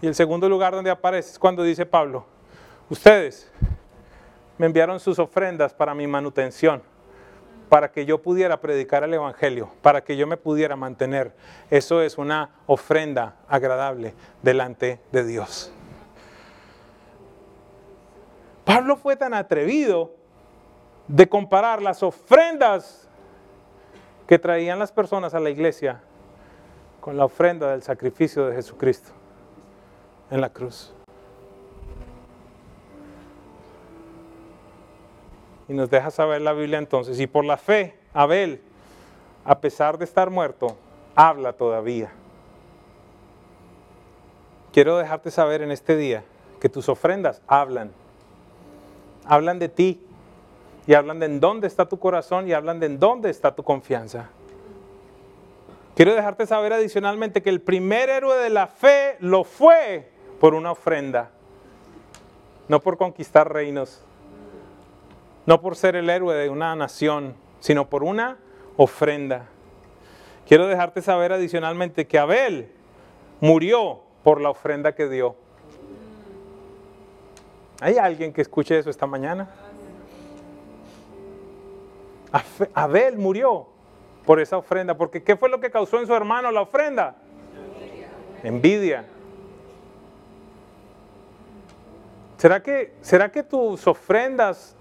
Y 0.00 0.06
el 0.06 0.14
segundo 0.14 0.48
lugar 0.48 0.72
donde 0.72 0.90
aparece 0.90 1.30
es 1.30 1.38
cuando 1.38 1.62
dice 1.62 1.86
Pablo, 1.86 2.26
ustedes 2.88 3.50
me 4.58 4.66
enviaron 4.66 5.00
sus 5.00 5.18
ofrendas 5.18 5.74
para 5.74 5.94
mi 5.94 6.06
manutención, 6.06 6.82
para 7.68 7.90
que 7.90 8.06
yo 8.06 8.22
pudiera 8.22 8.60
predicar 8.60 9.02
el 9.02 9.14
Evangelio, 9.14 9.70
para 9.82 10.02
que 10.02 10.16
yo 10.16 10.26
me 10.26 10.36
pudiera 10.36 10.76
mantener. 10.76 11.34
Eso 11.70 12.02
es 12.02 12.18
una 12.18 12.50
ofrenda 12.66 13.36
agradable 13.48 14.14
delante 14.42 15.00
de 15.12 15.24
Dios. 15.24 15.72
Pablo 18.64 18.96
fue 18.96 19.16
tan 19.16 19.34
atrevido 19.34 20.14
de 21.08 21.28
comparar 21.28 21.82
las 21.82 22.02
ofrendas 22.02 23.08
que 24.26 24.38
traían 24.38 24.78
las 24.78 24.90
personas 24.90 25.34
a 25.34 25.40
la 25.40 25.50
iglesia 25.50 26.00
con 27.00 27.16
la 27.16 27.24
ofrenda 27.24 27.70
del 27.70 27.82
sacrificio 27.82 28.46
de 28.46 28.56
Jesucristo 28.56 29.12
en 30.30 30.40
la 30.40 30.50
cruz. 30.50 30.95
Y 35.68 35.72
nos 35.72 35.90
deja 35.90 36.10
saber 36.10 36.42
la 36.42 36.52
Biblia 36.52 36.78
entonces, 36.78 37.18
y 37.20 37.26
por 37.26 37.44
la 37.44 37.56
fe, 37.56 37.94
Abel, 38.14 38.60
a 39.44 39.58
pesar 39.60 39.98
de 39.98 40.04
estar 40.04 40.30
muerto, 40.30 40.76
habla 41.14 41.52
todavía. 41.52 42.10
Quiero 44.72 44.98
dejarte 44.98 45.30
saber 45.30 45.62
en 45.62 45.70
este 45.70 45.96
día 45.96 46.22
que 46.60 46.68
tus 46.68 46.88
ofrendas 46.88 47.40
hablan. 47.46 47.90
Hablan 49.24 49.58
de 49.58 49.68
ti 49.68 50.00
y 50.86 50.94
hablan 50.94 51.18
de 51.18 51.26
en 51.26 51.40
dónde 51.40 51.66
está 51.66 51.88
tu 51.88 51.98
corazón 51.98 52.46
y 52.46 52.52
hablan 52.52 52.78
de 52.78 52.86
en 52.86 53.00
dónde 53.00 53.30
está 53.30 53.54
tu 53.54 53.62
confianza. 53.62 54.30
Quiero 55.96 56.14
dejarte 56.14 56.46
saber 56.46 56.74
adicionalmente 56.74 57.42
que 57.42 57.48
el 57.48 57.60
primer 57.62 58.10
héroe 58.10 58.36
de 58.36 58.50
la 58.50 58.66
fe 58.66 59.16
lo 59.20 59.44
fue 59.44 60.10
por 60.38 60.54
una 60.54 60.72
ofrenda, 60.72 61.30
no 62.68 62.80
por 62.80 62.98
conquistar 62.98 63.50
reinos, 63.50 64.04
no 65.46 65.60
por 65.60 65.76
ser 65.76 65.96
el 65.96 66.10
héroe 66.10 66.34
de 66.34 66.50
una 66.50 66.74
nación, 66.76 67.34
sino 67.60 67.88
por 67.88 68.02
una 68.02 68.38
ofrenda. 68.76 69.46
Quiero 70.46 70.66
dejarte 70.66 71.02
saber 71.02 71.32
adicionalmente 71.32 72.06
que 72.06 72.18
Abel 72.18 72.70
murió 73.40 74.00
por 74.22 74.40
la 74.40 74.50
ofrenda 74.50 74.94
que 74.94 75.08
dio. 75.08 75.36
¿Hay 77.80 77.96
alguien 77.98 78.32
que 78.32 78.42
escuche 78.42 78.78
eso 78.78 78.90
esta 78.90 79.06
mañana? 79.06 79.48
Abel 82.74 83.16
murió 83.16 83.68
por 84.24 84.40
esa 84.40 84.56
ofrenda. 84.58 84.96
Porque 84.96 85.22
¿qué 85.22 85.36
fue 85.36 85.48
lo 85.48 85.60
que 85.60 85.70
causó 85.70 86.00
en 86.00 86.06
su 86.06 86.14
hermano 86.14 86.50
la 86.50 86.62
ofrenda? 86.62 87.16
Envidia. 88.42 89.06
¿Será 92.36 92.62
que, 92.62 92.94
¿Será 93.00 93.30
que 93.30 93.42
tus 93.42 93.86
ofrendas 93.86 94.75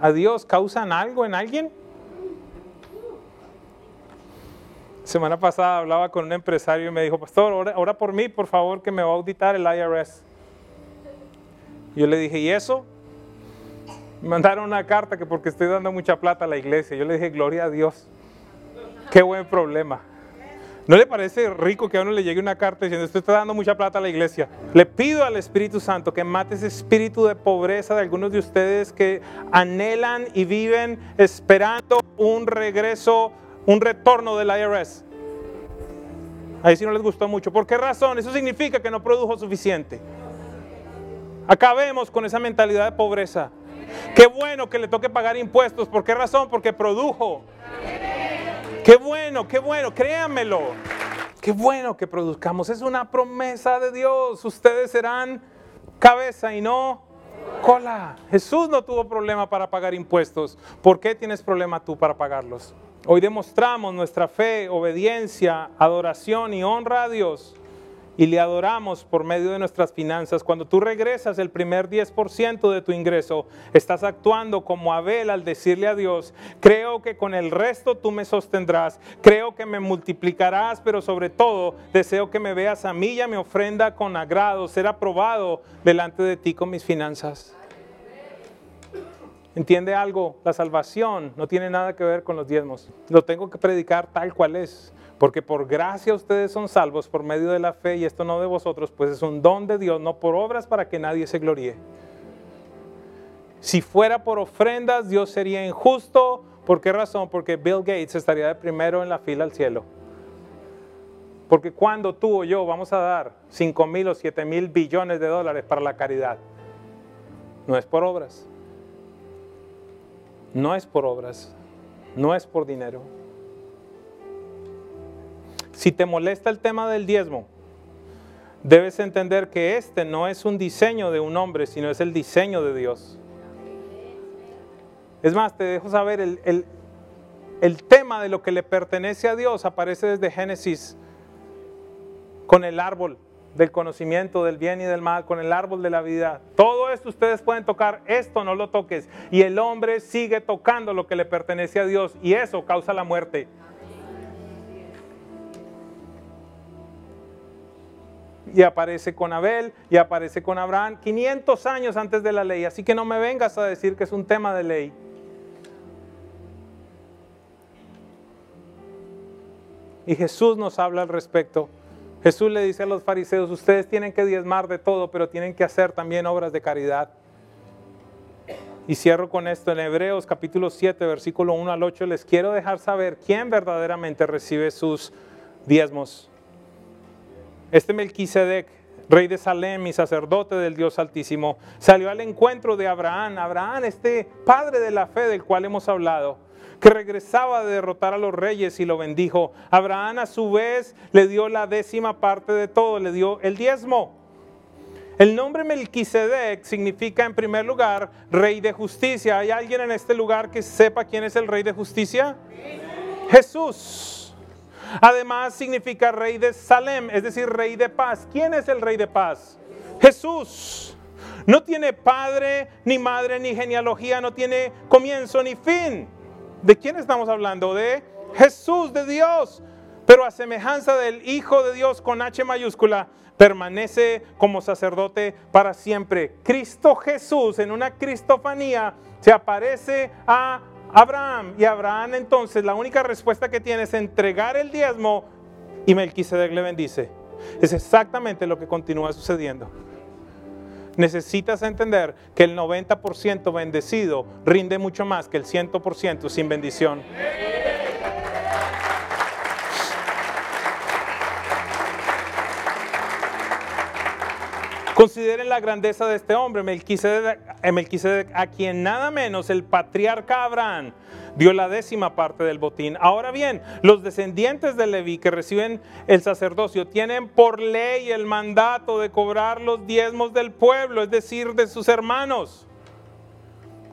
a 0.00 0.12
Dios 0.12 0.44
causan 0.44 0.92
algo 0.92 1.24
en 1.24 1.34
alguien? 1.34 1.72
Semana 5.04 5.38
pasada 5.38 5.78
hablaba 5.78 6.10
con 6.10 6.26
un 6.26 6.32
empresario 6.32 6.88
y 6.88 6.90
me 6.90 7.02
dijo, 7.02 7.18
pastor, 7.18 7.52
ora, 7.74 7.98
por 7.98 8.12
mí, 8.12 8.28
por 8.28 8.46
favor, 8.46 8.82
que 8.82 8.92
me 8.92 9.02
va 9.02 9.10
a 9.10 9.14
auditar 9.14 9.56
el 9.56 9.62
IRS. 9.62 10.22
Yo 11.96 12.06
le 12.06 12.16
dije, 12.16 12.38
¿y 12.38 12.50
eso? 12.50 12.84
Me 14.22 14.28
mandaron 14.28 14.64
una 14.64 14.86
carta 14.86 15.16
que 15.16 15.26
porque 15.26 15.48
estoy 15.48 15.66
dando 15.66 15.90
mucha 15.90 16.20
plata 16.20 16.44
a 16.44 16.48
la 16.48 16.56
iglesia. 16.56 16.96
Yo 16.96 17.04
le 17.04 17.14
dije, 17.14 17.30
gloria 17.30 17.64
a 17.64 17.70
Dios. 17.70 18.08
Qué 19.10 19.22
buen 19.22 19.44
problema. 19.44 20.00
¿No 20.88 20.96
le 20.96 21.06
parece 21.06 21.48
rico 21.50 21.88
que 21.88 21.96
a 21.96 22.02
uno 22.02 22.10
le 22.10 22.24
llegue 22.24 22.40
una 22.40 22.56
carta 22.56 22.86
diciendo, 22.86 23.06
usted 23.06 23.20
está 23.20 23.34
dando 23.34 23.54
mucha 23.54 23.76
plata 23.76 23.98
a 23.98 24.02
la 24.02 24.08
iglesia? 24.08 24.48
Le 24.74 24.84
pido 24.84 25.24
al 25.24 25.36
Espíritu 25.36 25.78
Santo 25.78 26.12
que 26.12 26.24
mate 26.24 26.56
ese 26.56 26.66
espíritu 26.66 27.24
de 27.24 27.36
pobreza 27.36 27.94
de 27.94 28.00
algunos 28.00 28.32
de 28.32 28.40
ustedes 28.40 28.92
que 28.92 29.22
anhelan 29.52 30.26
y 30.34 30.44
viven 30.44 30.98
esperando 31.18 32.00
un 32.16 32.48
regreso, 32.48 33.32
un 33.64 33.80
retorno 33.80 34.36
del 34.36 34.48
IRS. 34.48 35.04
Ahí 36.64 36.76
sí 36.76 36.84
no 36.84 36.90
les 36.90 37.02
gustó 37.02 37.28
mucho. 37.28 37.52
¿Por 37.52 37.64
qué 37.64 37.78
razón? 37.78 38.18
Eso 38.18 38.32
significa 38.32 38.82
que 38.82 38.90
no 38.90 39.04
produjo 39.04 39.38
suficiente. 39.38 40.00
Acabemos 41.46 42.10
con 42.10 42.24
esa 42.24 42.40
mentalidad 42.40 42.90
de 42.90 42.96
pobreza. 42.96 43.50
Qué 44.16 44.26
bueno 44.26 44.68
que 44.68 44.80
le 44.80 44.88
toque 44.88 45.08
pagar 45.08 45.36
impuestos. 45.36 45.86
¿Por 45.86 46.02
qué 46.02 46.14
razón? 46.14 46.48
Porque 46.50 46.72
produjo. 46.72 47.44
Qué 48.84 48.96
bueno, 48.96 49.46
qué 49.46 49.60
bueno, 49.60 49.94
créanmelo. 49.94 50.60
Qué 51.40 51.52
bueno 51.52 51.96
que 51.96 52.08
produzcamos. 52.08 52.68
Es 52.68 52.82
una 52.82 53.12
promesa 53.12 53.78
de 53.78 53.92
Dios. 53.92 54.44
Ustedes 54.44 54.90
serán 54.90 55.40
cabeza 56.00 56.52
y 56.52 56.60
no 56.60 57.02
cola. 57.62 58.16
Jesús 58.32 58.68
no 58.68 58.82
tuvo 58.82 59.08
problema 59.08 59.48
para 59.48 59.70
pagar 59.70 59.94
impuestos. 59.94 60.58
¿Por 60.82 60.98
qué 60.98 61.14
tienes 61.14 61.42
problema 61.42 61.78
tú 61.84 61.96
para 61.96 62.16
pagarlos? 62.16 62.74
Hoy 63.06 63.20
demostramos 63.20 63.94
nuestra 63.94 64.26
fe, 64.26 64.68
obediencia, 64.68 65.70
adoración 65.78 66.52
y 66.52 66.64
honra 66.64 67.04
a 67.04 67.08
Dios 67.08 67.54
y 68.16 68.26
le 68.26 68.40
adoramos 68.40 69.04
por 69.04 69.24
medio 69.24 69.50
de 69.50 69.58
nuestras 69.58 69.92
finanzas. 69.92 70.44
Cuando 70.44 70.66
tú 70.66 70.80
regresas 70.80 71.38
el 71.38 71.50
primer 71.50 71.88
10% 71.88 72.72
de 72.72 72.82
tu 72.82 72.92
ingreso, 72.92 73.46
estás 73.72 74.02
actuando 74.02 74.64
como 74.64 74.92
Abel 74.92 75.30
al 75.30 75.44
decirle 75.44 75.88
a 75.88 75.94
Dios, 75.94 76.34
creo 76.60 77.02
que 77.02 77.16
con 77.16 77.34
el 77.34 77.50
resto 77.50 77.96
tú 77.96 78.10
me 78.10 78.24
sostendrás, 78.24 79.00
creo 79.20 79.54
que 79.54 79.66
me 79.66 79.80
multiplicarás, 79.80 80.80
pero 80.80 81.00
sobre 81.00 81.30
todo 81.30 81.76
deseo 81.92 82.30
que 82.30 82.38
me 82.38 82.54
veas 82.54 82.84
a 82.84 82.92
mí 82.92 83.08
y 83.08 83.20
a 83.20 83.28
mi 83.28 83.36
ofrenda 83.36 83.94
con 83.94 84.16
agrado, 84.16 84.68
ser 84.68 84.86
aprobado 84.86 85.62
delante 85.84 86.22
de 86.22 86.36
ti 86.36 86.54
con 86.54 86.70
mis 86.70 86.84
finanzas. 86.84 87.56
¿Entiende 89.54 89.94
algo? 89.94 90.36
La 90.44 90.54
salvación 90.54 91.34
no 91.36 91.46
tiene 91.46 91.68
nada 91.68 91.94
que 91.94 92.04
ver 92.04 92.22
con 92.22 92.36
los 92.36 92.48
diezmos. 92.48 92.88
Lo 93.10 93.22
tengo 93.22 93.50
que 93.50 93.58
predicar 93.58 94.06
tal 94.06 94.32
cual 94.32 94.56
es. 94.56 94.94
Porque 95.22 95.40
por 95.40 95.68
gracia 95.68 96.14
ustedes 96.14 96.50
son 96.50 96.68
salvos 96.68 97.06
por 97.06 97.22
medio 97.22 97.52
de 97.52 97.60
la 97.60 97.74
fe 97.74 97.94
y 97.94 98.04
esto 98.04 98.24
no 98.24 98.40
de 98.40 98.46
vosotros, 98.48 98.90
pues 98.90 99.08
es 99.08 99.22
un 99.22 99.40
don 99.40 99.68
de 99.68 99.78
Dios, 99.78 100.00
no 100.00 100.16
por 100.16 100.34
obras 100.34 100.66
para 100.66 100.88
que 100.88 100.98
nadie 100.98 101.28
se 101.28 101.38
gloríe. 101.38 101.76
Si 103.60 103.82
fuera 103.82 104.24
por 104.24 104.40
ofrendas, 104.40 105.08
Dios 105.08 105.30
sería 105.30 105.64
injusto. 105.64 106.42
¿Por 106.66 106.80
qué 106.80 106.90
razón? 106.90 107.28
Porque 107.28 107.54
Bill 107.54 107.84
Gates 107.84 108.16
estaría 108.16 108.48
de 108.48 108.56
primero 108.56 109.00
en 109.00 109.08
la 109.08 109.20
fila 109.20 109.44
al 109.44 109.52
cielo. 109.52 109.84
Porque 111.48 111.70
cuando 111.70 112.16
tú 112.16 112.40
o 112.40 112.42
yo 112.42 112.66
vamos 112.66 112.92
a 112.92 112.98
dar 112.98 113.32
5 113.50 113.86
mil 113.86 114.08
o 114.08 114.16
7 114.16 114.44
mil 114.44 114.70
billones 114.70 115.20
de 115.20 115.28
dólares 115.28 115.62
para 115.62 115.80
la 115.80 115.96
caridad, 115.96 116.38
no 117.68 117.78
es 117.78 117.86
por 117.86 118.02
obras. 118.02 118.48
No 120.52 120.74
es 120.74 120.84
por 120.84 121.06
obras, 121.06 121.54
no 122.16 122.34
es 122.34 122.44
por 122.44 122.66
dinero. 122.66 123.21
Si 125.82 125.90
te 125.90 126.06
molesta 126.06 126.48
el 126.48 126.60
tema 126.60 126.88
del 126.88 127.06
diezmo, 127.06 127.48
debes 128.62 129.00
entender 129.00 129.50
que 129.50 129.76
este 129.76 130.04
no 130.04 130.28
es 130.28 130.44
un 130.44 130.56
diseño 130.56 131.10
de 131.10 131.18
un 131.18 131.36
hombre, 131.36 131.66
sino 131.66 131.90
es 131.90 132.00
el 132.00 132.12
diseño 132.12 132.62
de 132.62 132.72
Dios. 132.72 133.18
Es 135.24 135.34
más, 135.34 135.56
te 135.56 135.64
dejo 135.64 135.88
saber, 135.88 136.20
el, 136.20 136.38
el 137.60 137.82
tema 137.82 138.22
de 138.22 138.28
lo 138.28 138.42
que 138.42 138.52
le 138.52 138.62
pertenece 138.62 139.26
a 139.26 139.34
Dios 139.34 139.64
aparece 139.64 140.06
desde 140.06 140.30
Génesis 140.30 140.96
con 142.46 142.62
el 142.62 142.78
árbol 142.78 143.18
del 143.56 143.72
conocimiento 143.72 144.44
del 144.44 144.58
bien 144.58 144.80
y 144.80 144.84
del 144.84 145.02
mal, 145.02 145.24
con 145.24 145.40
el 145.40 145.52
árbol 145.52 145.82
de 145.82 145.90
la 145.90 146.00
vida. 146.00 146.42
Todo 146.54 146.90
esto 146.90 147.08
ustedes 147.08 147.42
pueden 147.42 147.64
tocar, 147.64 148.02
esto 148.06 148.44
no 148.44 148.54
lo 148.54 148.70
toques. 148.70 149.08
Y 149.32 149.42
el 149.42 149.58
hombre 149.58 149.98
sigue 149.98 150.40
tocando 150.40 150.94
lo 150.94 151.08
que 151.08 151.16
le 151.16 151.24
pertenece 151.24 151.80
a 151.80 151.86
Dios 151.86 152.14
y 152.22 152.34
eso 152.34 152.64
causa 152.66 152.92
la 152.92 153.02
muerte. 153.02 153.48
Y 158.54 158.62
aparece 158.62 159.14
con 159.14 159.32
Abel 159.32 159.72
y 159.88 159.96
aparece 159.96 160.42
con 160.42 160.58
Abraham 160.58 160.98
500 161.00 161.66
años 161.66 161.96
antes 161.96 162.22
de 162.22 162.32
la 162.32 162.44
ley. 162.44 162.64
Así 162.64 162.82
que 162.84 162.94
no 162.94 163.04
me 163.04 163.18
vengas 163.18 163.56
a 163.58 163.64
decir 163.64 163.96
que 163.96 164.04
es 164.04 164.12
un 164.12 164.24
tema 164.24 164.54
de 164.54 164.62
ley. 164.62 164.92
Y 170.06 170.14
Jesús 170.16 170.56
nos 170.56 170.78
habla 170.78 171.02
al 171.02 171.08
respecto. 171.08 171.68
Jesús 172.22 172.50
le 172.50 172.62
dice 172.62 172.84
a 172.84 172.86
los 172.86 173.02
fariseos, 173.02 173.50
ustedes 173.50 173.88
tienen 173.88 174.12
que 174.12 174.24
diezmar 174.24 174.68
de 174.68 174.78
todo, 174.78 175.10
pero 175.10 175.28
tienen 175.28 175.54
que 175.54 175.64
hacer 175.64 175.92
también 175.92 176.26
obras 176.26 176.52
de 176.52 176.60
caridad. 176.60 177.10
Y 178.88 178.96
cierro 178.96 179.28
con 179.28 179.46
esto 179.46 179.70
en 179.70 179.78
Hebreos 179.78 180.26
capítulo 180.26 180.68
7, 180.68 181.06
versículo 181.06 181.54
1 181.54 181.72
al 181.72 181.82
8, 181.82 182.06
les 182.06 182.24
quiero 182.24 182.52
dejar 182.52 182.80
saber 182.80 183.16
quién 183.24 183.48
verdaderamente 183.48 184.26
recibe 184.26 184.70
sus 184.72 185.12
diezmos. 185.66 186.31
Este 187.72 187.92
Melquisedec, 187.94 188.68
rey 189.08 189.26
de 189.26 189.38
Salem 189.38 189.86
y 189.86 189.92
sacerdote 189.92 190.54
del 190.54 190.76
Dios 190.76 190.98
Altísimo, 190.98 191.58
salió 191.78 192.10
al 192.10 192.20
encuentro 192.20 192.76
de 192.76 192.86
Abraham, 192.86 193.38
Abraham, 193.38 193.84
este 193.84 194.28
padre 194.44 194.78
de 194.78 194.90
la 194.90 195.06
fe 195.06 195.22
del 195.22 195.42
cual 195.42 195.64
hemos 195.64 195.88
hablado 195.88 196.38
que 196.80 196.90
regresaba 196.90 197.64
de 197.64 197.74
derrotar 197.74 198.12
a 198.12 198.18
los 198.18 198.34
reyes 198.34 198.80
y 198.80 198.84
lo 198.84 198.98
bendijo. 198.98 199.52
Abraham 199.70 200.18
a 200.18 200.26
su 200.26 200.50
vez 200.50 200.96
le 201.12 201.28
dio 201.28 201.48
la 201.48 201.68
décima 201.68 202.18
parte 202.18 202.52
de 202.52 202.66
todo, 202.66 202.98
le 202.98 203.12
dio 203.12 203.40
el 203.40 203.56
diezmo. 203.56 204.12
El 205.16 205.36
nombre 205.36 205.62
Melquisedec 205.62 206.64
significa 206.64 207.24
en 207.24 207.34
primer 207.34 207.64
lugar 207.64 208.10
rey 208.32 208.60
de 208.60 208.72
justicia. 208.72 209.38
¿Hay 209.38 209.52
alguien 209.52 209.80
en 209.82 209.92
este 209.92 210.12
lugar 210.12 210.50
que 210.50 210.60
sepa 210.60 211.04
quién 211.04 211.22
es 211.22 211.36
el 211.36 211.46
rey 211.46 211.62
de 211.62 211.72
justicia? 211.72 212.36
Jesús. 213.30 214.21
Además 215.00 215.54
significa 215.54 216.12
rey 216.12 216.38
de 216.38 216.52
Salem, 216.52 217.10
es 217.10 217.22
decir, 217.22 217.48
rey 217.48 217.76
de 217.76 217.88
paz. 217.88 218.26
¿Quién 218.30 218.54
es 218.54 218.68
el 218.68 218.80
rey 218.80 218.96
de 218.96 219.06
paz? 219.06 219.58
Jesús. 220.00 220.96
No 221.46 221.62
tiene 221.62 221.92
padre, 221.92 222.68
ni 222.84 222.98
madre, 222.98 223.40
ni 223.40 223.54
genealogía, 223.54 224.20
no 224.20 224.32
tiene 224.32 224.72
comienzo 224.88 225.42
ni 225.42 225.56
fin. 225.56 226.08
¿De 226.62 226.76
quién 226.76 226.96
estamos 226.96 227.28
hablando? 227.28 227.74
De 227.74 228.02
Jesús, 228.34 228.92
de 228.92 229.04
Dios. 229.06 229.62
Pero 230.06 230.24
a 230.24 230.30
semejanza 230.30 230.96
del 230.96 231.28
Hijo 231.28 231.62
de 231.62 231.74
Dios 231.74 232.00
con 232.00 232.22
H 232.22 232.44
mayúscula, 232.44 233.08
permanece 233.36 234.22
como 234.36 234.60
sacerdote 234.60 235.34
para 235.50 235.74
siempre. 235.74 236.36
Cristo 236.44 236.94
Jesús 236.94 237.58
en 237.58 237.72
una 237.72 237.92
cristofanía 237.92 238.94
se 239.20 239.32
aparece 239.32 240.10
a 240.26 240.60
Abraham 240.92 241.54
y 241.58 241.64
Abraham 241.64 242.14
entonces 242.14 242.64
la 242.64 242.74
única 242.74 243.02
respuesta 243.02 243.50
que 243.50 243.60
tiene 243.60 243.84
es 243.84 243.94
entregar 243.94 244.56
el 244.56 244.70
diezmo 244.70 245.24
y 245.86 245.94
Melquisedec 245.94 246.52
le 246.52 246.62
bendice. 246.62 247.08
Es 247.60 247.72
exactamente 247.72 248.46
lo 248.46 248.58
que 248.58 248.66
continúa 248.66 249.12
sucediendo 249.12 249.70
necesitas 250.96 251.62
entender 251.62 252.14
que 252.34 252.44
el 252.44 252.56
90% 252.56 253.52
bendecido 253.52 254.26
rinde 254.44 254.78
mucho 254.78 255.04
más 255.04 255.28
que 255.28 255.36
el 255.36 255.44
100% 255.44 256.28
sin 256.28 256.48
bendición. 256.48 257.02
Consideren 265.02 265.48
la 265.48 265.58
grandeza 265.58 266.06
de 266.06 266.14
este 266.14 266.36
hombre, 266.36 266.62
Melquisedec, 266.62 267.40
eh, 267.64 268.26
a 268.34 268.46
quien 268.46 268.84
nada 268.84 269.10
menos 269.10 269.50
el 269.50 269.64
patriarca 269.64 270.44
Abraham 270.44 270.92
dio 271.34 271.52
la 271.52 271.68
décima 271.68 272.14
parte 272.14 272.44
del 272.44 272.60
botín. 272.60 272.96
Ahora 273.00 273.32
bien, 273.32 273.62
los 273.82 274.04
descendientes 274.04 274.76
de 274.76 274.86
Leví 274.86 275.18
que 275.18 275.32
reciben 275.32 275.80
el 276.06 276.22
sacerdocio 276.22 276.86
tienen 276.86 277.26
por 277.26 277.58
ley 277.58 278.12
el 278.12 278.26
mandato 278.26 279.00
de 279.00 279.10
cobrar 279.10 279.60
los 279.60 279.84
diezmos 279.88 280.32
del 280.34 280.52
pueblo, 280.52 281.02
es 281.02 281.10
decir, 281.10 281.54
de 281.54 281.66
sus 281.66 281.88
hermanos. 281.88 282.68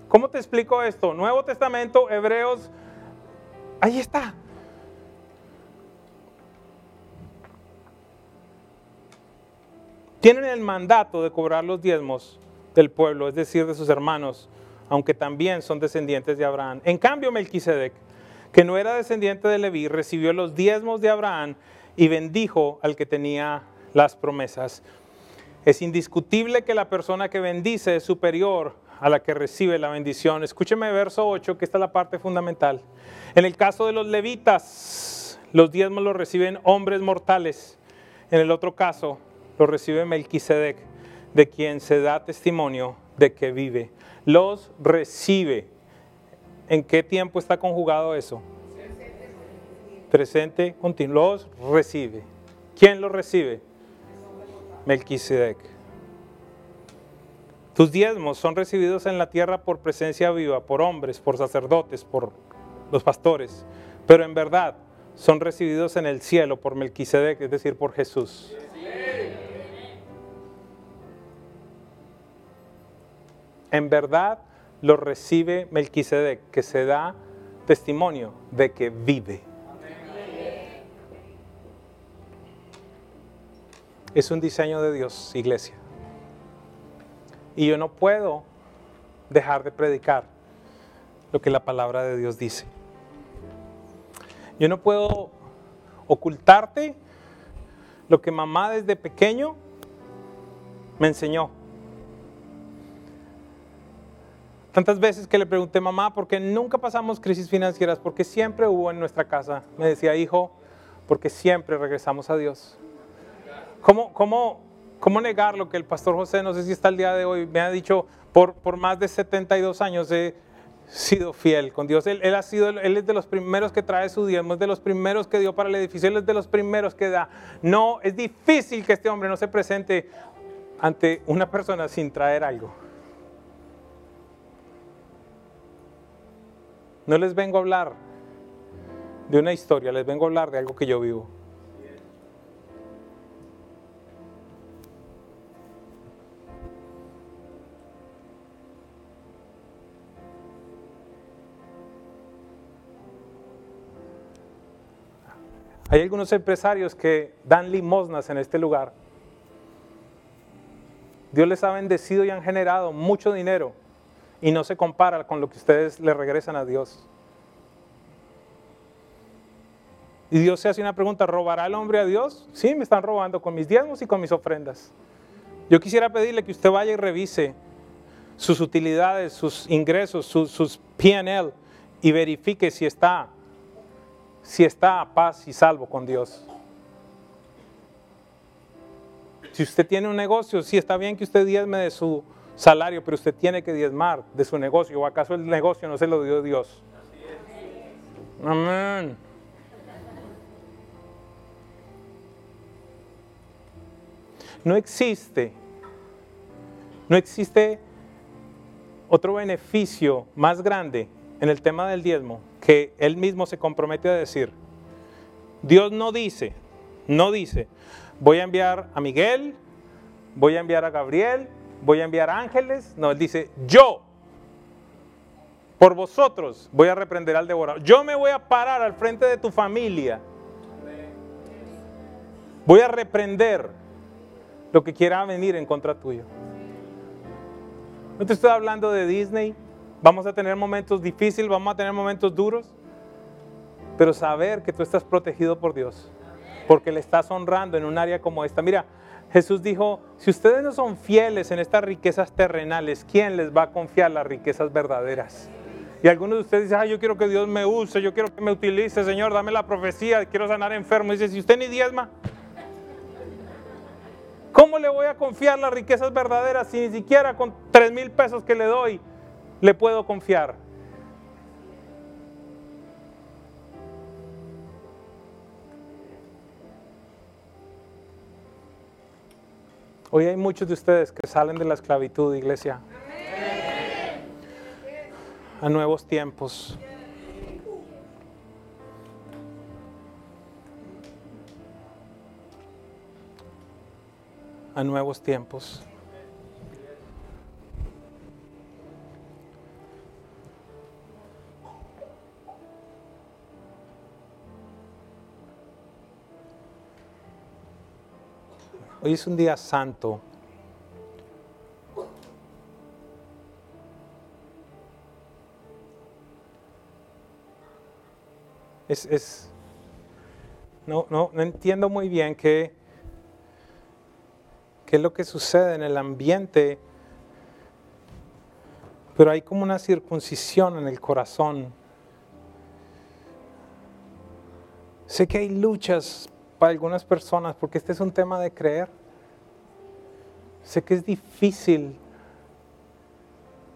¿Cómo 0.09 0.29
te 0.29 0.37
explico 0.37 0.83
esto? 0.83 1.15
Nuevo 1.15 1.43
Testamento, 1.43 2.07
Hebreos, 2.11 2.69
ahí 3.81 3.97
está. 3.97 4.35
Tienen 10.19 10.45
el 10.45 10.59
mandato 10.59 11.23
de 11.23 11.31
cobrar 11.31 11.63
los 11.63 11.81
diezmos 11.81 12.39
del 12.75 12.91
pueblo, 12.91 13.27
es 13.27 13.35
decir, 13.35 13.65
de 13.65 13.75
sus 13.75 13.89
hermanos 13.89 14.49
aunque 14.89 15.13
también 15.13 15.61
son 15.61 15.79
descendientes 15.79 16.37
de 16.37 16.45
Abraham. 16.45 16.81
En 16.83 16.97
cambio, 16.97 17.31
Melquisedec, 17.31 17.93
que 18.51 18.63
no 18.63 18.77
era 18.77 18.95
descendiente 18.95 19.47
de 19.47 19.59
Leví, 19.59 19.87
recibió 19.87 20.33
los 20.33 20.55
diezmos 20.55 20.99
de 20.99 21.09
Abraham 21.09 21.55
y 21.95 22.07
bendijo 22.07 22.79
al 22.81 22.95
que 22.95 23.05
tenía 23.05 23.63
las 23.93 24.15
promesas. 24.15 24.83
Es 25.65 25.81
indiscutible 25.81 26.63
que 26.63 26.73
la 26.73 26.89
persona 26.89 27.29
que 27.29 27.39
bendice 27.39 27.95
es 27.95 28.03
superior 28.03 28.73
a 28.99 29.09
la 29.09 29.21
que 29.21 29.33
recibe 29.33 29.77
la 29.77 29.89
bendición. 29.89 30.43
Escúcheme 30.43 30.91
verso 30.91 31.27
8, 31.27 31.57
que 31.57 31.65
esta 31.65 31.77
es 31.77 31.81
la 31.81 31.91
parte 31.91 32.17
fundamental. 32.17 32.81
En 33.35 33.45
el 33.45 33.55
caso 33.55 33.85
de 33.85 33.93
los 33.93 34.07
levitas, 34.07 35.39
los 35.53 35.71
diezmos 35.71 36.03
los 36.03 36.15
reciben 36.15 36.59
hombres 36.63 37.01
mortales. 37.01 37.77
En 38.31 38.39
el 38.39 38.51
otro 38.51 38.75
caso, 38.75 39.19
los 39.59 39.69
recibe 39.69 40.05
Melquisedec, 40.05 40.77
de 41.35 41.49
quien 41.49 41.79
se 41.79 42.01
da 42.01 42.25
testimonio 42.25 42.95
de 43.17 43.33
que 43.33 43.51
vive 43.51 43.91
los 44.25 44.71
recibe. 44.79 45.67
¿En 46.67 46.83
qué 46.83 47.01
tiempo 47.01 47.39
está 47.39 47.57
conjugado 47.57 48.15
eso? 48.15 48.41
Presente 50.11 50.75
continuo. 50.79 51.13
Los 51.31 51.47
recibe. 51.71 52.21
¿Quién 52.77 53.01
los 53.01 53.11
recibe? 53.11 53.61
Melquisedec. 54.85 55.57
Tus 57.73 57.91
diezmos 57.91 58.37
son 58.37 58.55
recibidos 58.55 59.05
en 59.05 59.17
la 59.17 59.29
tierra 59.29 59.63
por 59.63 59.79
presencia 59.79 60.31
viva, 60.31 60.61
por 60.65 60.81
hombres, 60.81 61.19
por 61.19 61.37
sacerdotes, 61.37 62.03
por 62.03 62.31
los 62.91 63.03
pastores, 63.03 63.65
pero 64.05 64.25
en 64.25 64.33
verdad 64.33 64.75
son 65.15 65.39
recibidos 65.39 65.95
en 65.95 66.05
el 66.05 66.21
cielo 66.21 66.59
por 66.59 66.75
Melquisedec, 66.75 67.41
es 67.41 67.51
decir, 67.51 67.75
por 67.75 67.93
Jesús. 67.93 68.53
En 73.71 73.89
verdad 73.89 74.39
lo 74.81 74.97
recibe 74.97 75.67
Melquisedec, 75.71 76.39
que 76.51 76.63
se 76.63 76.85
da 76.85 77.15
testimonio 77.65 78.33
de 78.51 78.71
que 78.71 78.89
vive. 78.89 79.41
Es 84.15 84.31
un 84.31 84.39
diseño 84.39 84.81
de 84.81 84.91
Dios, 84.93 85.31
iglesia. 85.35 85.75
Y 87.55 87.67
yo 87.67 87.77
no 87.77 87.89
puedo 87.89 88.43
dejar 89.29 89.63
de 89.63 89.71
predicar 89.71 90.23
lo 91.31 91.41
que 91.41 91.49
la 91.49 91.63
palabra 91.63 92.03
de 92.03 92.17
Dios 92.17 92.39
dice. 92.39 92.65
Yo 94.59 94.67
no 94.67 94.81
puedo 94.81 95.29
ocultarte 96.07 96.95
lo 98.07 98.19
que 98.21 98.31
mamá 98.31 98.71
desde 98.71 98.95
pequeño 98.95 99.55
me 100.97 101.07
enseñó. 101.07 101.58
Tantas 104.71 104.99
veces 104.99 105.27
que 105.27 105.37
le 105.37 105.45
pregunté, 105.45 105.81
mamá, 105.81 106.13
¿por 106.13 106.27
qué 106.27 106.39
nunca 106.39 106.77
pasamos 106.77 107.19
crisis 107.19 107.49
financieras? 107.49 107.97
Porque 107.97 108.23
siempre 108.23 108.67
hubo 108.67 108.91
en 108.91 108.99
nuestra 108.99 109.27
casa. 109.27 109.63
Me 109.77 109.87
decía, 109.87 110.15
hijo, 110.15 110.51
porque 111.07 111.29
siempre 111.29 111.77
regresamos 111.77 112.29
a 112.29 112.37
Dios. 112.37 112.77
¿Cómo, 113.81 114.13
cómo, 114.13 114.61
cómo 114.99 115.21
negar 115.21 115.57
lo 115.57 115.69
que 115.69 115.77
el 115.77 115.85
pastor 115.85 116.15
José, 116.15 116.43
no 116.43 116.53
sé 116.53 116.63
si 116.63 116.71
está 116.71 116.89
el 116.89 116.97
día 116.97 117.13
de 117.15 117.25
hoy, 117.25 117.47
me 117.47 117.61
ha 117.61 117.71
dicho, 117.71 118.05
por, 118.31 118.53
por 118.53 118.77
más 118.77 118.99
de 118.99 119.07
72 119.07 119.81
años 119.81 120.11
he 120.11 120.35
sido 120.85 121.33
fiel 121.33 121.73
con 121.73 121.87
Dios. 121.87 122.05
Él, 122.05 122.35
ha 122.35 122.41
sido, 122.43 122.69
él 122.69 122.97
es 122.97 123.05
de 123.07 123.13
los 123.13 123.25
primeros 123.25 123.71
que 123.71 123.81
trae 123.81 124.07
su 124.09 124.25
diezmo, 124.27 124.53
es 124.53 124.59
de 124.59 124.67
los 124.67 124.79
primeros 124.79 125.27
que 125.27 125.39
dio 125.39 125.55
para 125.55 125.69
el 125.69 125.75
edificio, 125.75 126.09
él 126.09 126.17
es 126.17 126.25
de 126.25 126.33
los 126.33 126.47
primeros 126.47 126.93
que 126.93 127.09
da. 127.09 127.29
No, 127.63 127.99
es 128.01 128.15
difícil 128.15 128.85
que 128.85 128.93
este 128.93 129.09
hombre 129.09 129.29
no 129.29 129.37
se 129.37 129.47
presente 129.47 130.09
ante 130.79 131.21
una 131.25 131.49
persona 131.49 131.87
sin 131.87 132.11
traer 132.11 132.43
algo. 132.43 132.71
No 137.09 137.17
les 137.17 137.33
vengo 137.33 137.57
a 137.57 137.61
hablar 137.61 137.93
de 139.29 139.39
una 139.39 139.51
historia, 139.51 139.91
les 139.91 140.05
vengo 140.05 140.25
a 140.25 140.27
hablar 140.27 140.51
de 140.51 140.59
algo 140.59 140.75
que 140.75 140.85
yo 140.85 140.99
vivo. 140.99 141.27
Hay 155.89 156.01
algunos 156.01 156.31
empresarios 156.31 156.93
que 156.93 157.33
dan 157.43 157.71
limosnas 157.71 158.29
en 158.29 158.37
este 158.37 158.59
lugar. 158.59 158.93
Dios 161.31 161.47
les 161.47 161.63
ha 161.63 161.71
bendecido 161.71 162.23
y 162.23 162.29
han 162.29 162.43
generado 162.43 162.91
mucho 162.91 163.33
dinero 163.33 163.73
y 164.41 164.51
no 164.51 164.63
se 164.63 164.75
compara 164.75 165.25
con 165.25 165.41
lo 165.41 165.49
que 165.49 165.57
ustedes 165.57 165.99
le 165.99 166.13
regresan 166.13 166.55
a 166.55 166.65
Dios. 166.65 167.05
Y 170.31 170.39
Dios 170.39 170.59
se 170.59 170.69
hace 170.69 170.81
una 170.81 170.93
pregunta, 170.93 171.25
¿robará 171.25 171.65
el 171.65 171.73
hombre 171.73 171.99
a 171.99 172.05
Dios? 172.05 172.47
Sí, 172.53 172.75
me 172.75 172.83
están 172.83 173.01
robando 173.01 173.41
con 173.41 173.55
mis 173.55 173.67
diezmos 173.67 174.01
y 174.01 174.05
con 174.05 174.21
mis 174.21 174.31
ofrendas. 174.31 174.91
Yo 175.69 175.79
quisiera 175.79 176.09
pedirle 176.09 176.43
que 176.43 176.51
usted 176.51 176.69
vaya 176.69 176.91
y 176.93 176.95
revise 176.95 177.53
sus 178.37 178.59
utilidades, 178.61 179.33
sus 179.33 179.69
ingresos, 179.69 180.25
sus, 180.25 180.51
sus 180.51 180.79
PNL 180.97 181.51
y 182.01 182.11
verifique 182.11 182.71
si 182.71 182.85
está 182.85 183.29
si 184.41 184.63
está 184.63 185.01
a 185.01 185.13
paz 185.13 185.47
y 185.47 185.53
salvo 185.53 185.85
con 185.85 186.05
Dios. 186.05 186.43
Si 189.51 189.63
usted 189.63 189.85
tiene 189.85 190.07
un 190.07 190.15
negocio, 190.15 190.63
sí 190.63 190.77
está 190.77 190.97
bien 190.97 191.17
que 191.17 191.23
usted 191.23 191.45
diezme 191.45 191.77
de 191.77 191.91
su 191.91 192.23
salario, 192.59 193.01
pero 193.01 193.15
usted 193.15 193.33
tiene 193.33 193.63
que 193.63 193.71
diezmar 193.73 194.23
de 194.33 194.43
su 194.43 194.59
negocio. 194.59 194.99
¿O 194.99 195.05
acaso 195.05 195.33
el 195.33 195.45
negocio 195.45 195.87
no 195.87 195.97
se 195.97 196.07
lo 196.07 196.21
dio 196.23 196.41
Dios? 196.41 196.83
Amén. 198.43 199.15
No 204.65 204.75
existe, 204.75 205.53
no 207.07 207.15
existe 207.15 207.79
otro 209.07 209.35
beneficio 209.35 210.27
más 210.35 210.61
grande 210.61 211.07
en 211.39 211.47
el 211.47 211.61
tema 211.61 211.89
del 211.89 212.03
diezmo 212.03 212.41
que 212.59 212.93
él 212.97 213.15
mismo 213.15 213.45
se 213.45 213.57
compromete 213.57 214.09
a 214.09 214.13
decir. 214.13 214.51
Dios 215.61 215.93
no 215.93 216.11
dice, 216.11 216.53
no 217.07 217.31
dice, 217.31 217.67
voy 218.19 218.39
a 218.39 218.43
enviar 218.43 218.89
a 218.93 218.99
Miguel, 218.99 219.55
voy 220.35 220.57
a 220.57 220.59
enviar 220.59 220.83
a 220.83 220.89
Gabriel, 220.89 221.47
voy 221.81 222.01
a 222.01 222.05
enviar 222.05 222.29
ángeles. 222.29 222.93
No, 222.97 223.11
él 223.11 223.17
dice, 223.17 223.49
yo, 223.67 224.01
por 225.77 225.95
vosotros, 225.95 226.69
voy 226.71 226.87
a 226.87 226.95
reprender 226.95 227.35
al 227.35 227.47
devorador. 227.47 227.83
Yo 227.83 228.03
me 228.03 228.15
voy 228.15 228.31
a 228.31 228.39
parar 228.39 228.81
al 228.81 228.93
frente 228.93 229.25
de 229.25 229.37
tu 229.37 229.51
familia. 229.51 230.19
Voy 232.65 232.81
a 232.81 232.87
reprender 232.87 233.69
lo 234.71 234.83
que 234.83 234.93
quiera 234.93 235.25
venir 235.25 235.55
en 235.55 235.65
contra 235.65 235.95
tuyo. 235.95 236.23
No 238.19 238.25
te 238.25 238.33
estoy 238.33 238.51
hablando 238.51 238.91
de 238.91 239.07
Disney, 239.07 239.55
Vamos 240.01 240.25
a 240.25 240.31
tener 240.31 240.55
momentos 240.55 241.01
difíciles, 241.01 241.49
vamos 241.49 241.73
a 241.73 241.75
tener 241.75 241.91
momentos 241.91 242.33
duros, 242.33 242.73
pero 243.97 244.13
saber 244.13 244.63
que 244.63 244.71
tú 244.71 244.81
estás 244.81 245.03
protegido 245.03 245.59
por 245.59 245.73
Dios, 245.73 246.09
porque 246.69 246.91
le 246.93 247.01
estás 247.01 247.29
honrando 247.29 247.77
en 247.77 247.83
un 247.83 247.97
área 247.97 248.21
como 248.21 248.45
esta. 248.45 248.61
Mira, 248.61 248.85
Jesús 249.31 249.61
dijo, 249.61 249.99
si 250.17 250.31
ustedes 250.31 250.63
no 250.63 250.71
son 250.71 250.97
fieles 250.97 251.51
en 251.51 251.59
estas 251.59 251.83
riquezas 251.83 252.31
terrenales, 252.31 253.05
¿quién 253.09 253.37
les 253.37 253.55
va 253.55 253.63
a 253.63 253.71
confiar 253.71 254.09
las 254.11 254.25
riquezas 254.25 254.73
verdaderas? 254.73 255.49
Y 256.01 256.07
algunos 256.07 256.37
de 256.37 256.41
ustedes 256.41 256.69
dicen, 256.69 256.87
yo 256.87 256.97
quiero 256.97 257.17
que 257.17 257.27
Dios 257.27 257.47
me 257.47 257.65
use, 257.65 258.01
yo 258.01 258.13
quiero 258.13 258.33
que 258.33 258.41
me 258.41 258.51
utilice, 258.51 259.03
Señor, 259.03 259.33
dame 259.33 259.51
la 259.51 259.67
profecía, 259.67 260.25
quiero 260.25 260.47
sanar 260.47 260.73
enfermo. 260.73 261.11
dice, 261.11 261.27
si 261.27 261.39
usted 261.39 261.57
ni 261.57 261.67
diezma, 261.67 262.09
¿cómo 264.51 264.79
le 264.79 264.89
voy 264.89 265.05
a 265.05 265.15
confiar 265.15 265.59
las 265.59 265.71
riquezas 265.71 266.11
verdaderas 266.11 266.67
si 266.67 266.79
ni 266.79 266.89
siquiera 266.89 267.35
con 267.35 267.53
tres 267.71 267.91
mil 267.91 268.09
pesos 268.09 268.43
que 268.43 268.55
le 268.55 268.65
doy 268.65 268.99
le 269.61 269.73
puedo 269.73 270.05
confiar? 270.05 270.55
Hoy 280.11 280.25
hay 280.25 280.35
muchos 280.35 280.67
de 280.67 280.73
ustedes 280.73 281.11
que 281.11 281.27
salen 281.27 281.55
de 281.57 281.65
la 281.65 281.75
esclavitud, 281.75 282.35
iglesia, 282.35 282.79
a 285.61 285.69
nuevos 285.69 286.07
tiempos. 286.07 286.79
A 294.73 294.83
nuevos 294.83 295.21
tiempos. 295.21 295.83
Hoy 309.01 309.13
es 309.13 309.25
un 309.27 309.37
día 309.37 309.55
santo. 309.55 310.19
Es, 318.89 319.49
no, 320.85 321.05
no, 321.09 321.29
no 321.31 321.41
entiendo 321.41 321.87
muy 321.87 322.09
bien 322.09 322.35
qué 322.35 322.73
es 324.85 324.99
lo 324.99 325.13
que 325.13 325.23
sucede 325.23 325.75
en 325.75 325.83
el 325.83 325.95
ambiente, 325.95 326.77
pero 329.15 329.31
hay 329.31 329.43
como 329.43 329.63
una 329.63 329.79
circuncisión 329.79 330.77
en 330.77 330.87
el 330.89 330.99
corazón. 330.99 331.71
Sé 335.05 335.25
que 335.25 335.37
hay 335.37 335.49
luchas 335.49 336.27
para 336.59 336.71
algunas 336.71 337.05
personas, 337.05 337.55
porque 337.55 337.77
este 337.77 337.93
es 337.93 338.01
un 338.01 338.11
tema 338.11 338.39
de 338.39 338.51
creer. 338.51 338.89
Sé 340.61 340.83
que 340.83 340.93
es 340.93 341.05
difícil, 341.05 341.95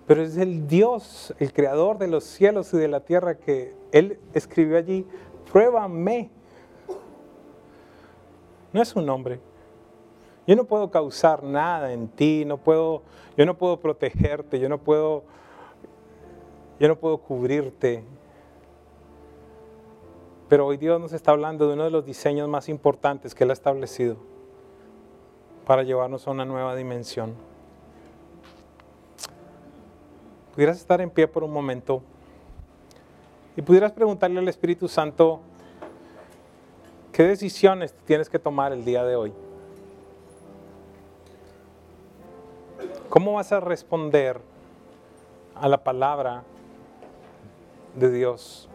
pero 0.05 0.21
es 0.21 0.35
el 0.37 0.67
Dios, 0.67 1.33
el 1.39 1.53
creador 1.53 1.97
de 1.97 2.07
los 2.07 2.25
cielos 2.25 2.73
y 2.73 2.77
de 2.77 2.89
la 2.89 2.99
tierra, 2.99 3.35
que 3.35 3.73
Él 3.93 4.19
escribió 4.33 4.77
allí, 4.77 5.07
pruébame. 5.51 6.29
No 8.73 8.81
es 8.81 8.95
un 8.95 9.09
hombre. 9.09 9.39
Yo 10.45 10.57
no 10.57 10.65
puedo 10.65 10.91
causar 10.91 11.41
nada 11.41 11.93
en 11.93 12.09
ti, 12.09 12.43
no 12.45 12.57
puedo, 12.57 13.01
yo 13.37 13.45
no 13.45 13.57
puedo 13.57 13.79
protegerte, 13.79 14.59
yo 14.59 14.67
no 14.67 14.77
puedo, 14.77 15.23
yo 16.81 16.89
no 16.89 16.97
puedo 16.97 17.17
cubrirte, 17.19 18.03
pero 20.53 20.67
hoy 20.67 20.77
Dios 20.77 21.01
nos 21.01 21.13
está 21.13 21.31
hablando 21.31 21.67
de 21.67 21.73
uno 21.73 21.85
de 21.85 21.89
los 21.89 22.05
diseños 22.05 22.47
más 22.47 22.69
importantes 22.69 23.33
que 23.33 23.43
Él 23.43 23.49
ha 23.49 23.53
establecido 23.53 24.17
para 25.65 25.81
llevarnos 25.81 26.27
a 26.27 26.29
una 26.29 26.45
nueva 26.45 26.75
dimensión. 26.75 27.33
¿Pudieras 30.53 30.77
estar 30.77 31.01
en 31.01 31.09
pie 31.09 31.27
por 31.27 31.43
un 31.43 31.51
momento? 31.51 32.03
y 33.57 33.63
pudieras 33.63 33.93
preguntarle 33.93 34.37
al 34.37 34.47
Espíritu 34.47 34.87
Santo, 34.87 35.39
¿qué 37.11 37.23
decisiones 37.23 37.95
tienes 38.05 38.29
que 38.29 38.37
tomar 38.37 38.73
el 38.73 38.85
día 38.85 39.03
de 39.03 39.15
hoy? 39.15 39.33
¿Cómo 43.09 43.33
vas 43.33 43.51
a 43.51 43.59
responder 43.59 44.39
a 45.55 45.67
la 45.67 45.83
palabra 45.83 46.43
de 47.95 48.11
Dios? 48.11 48.69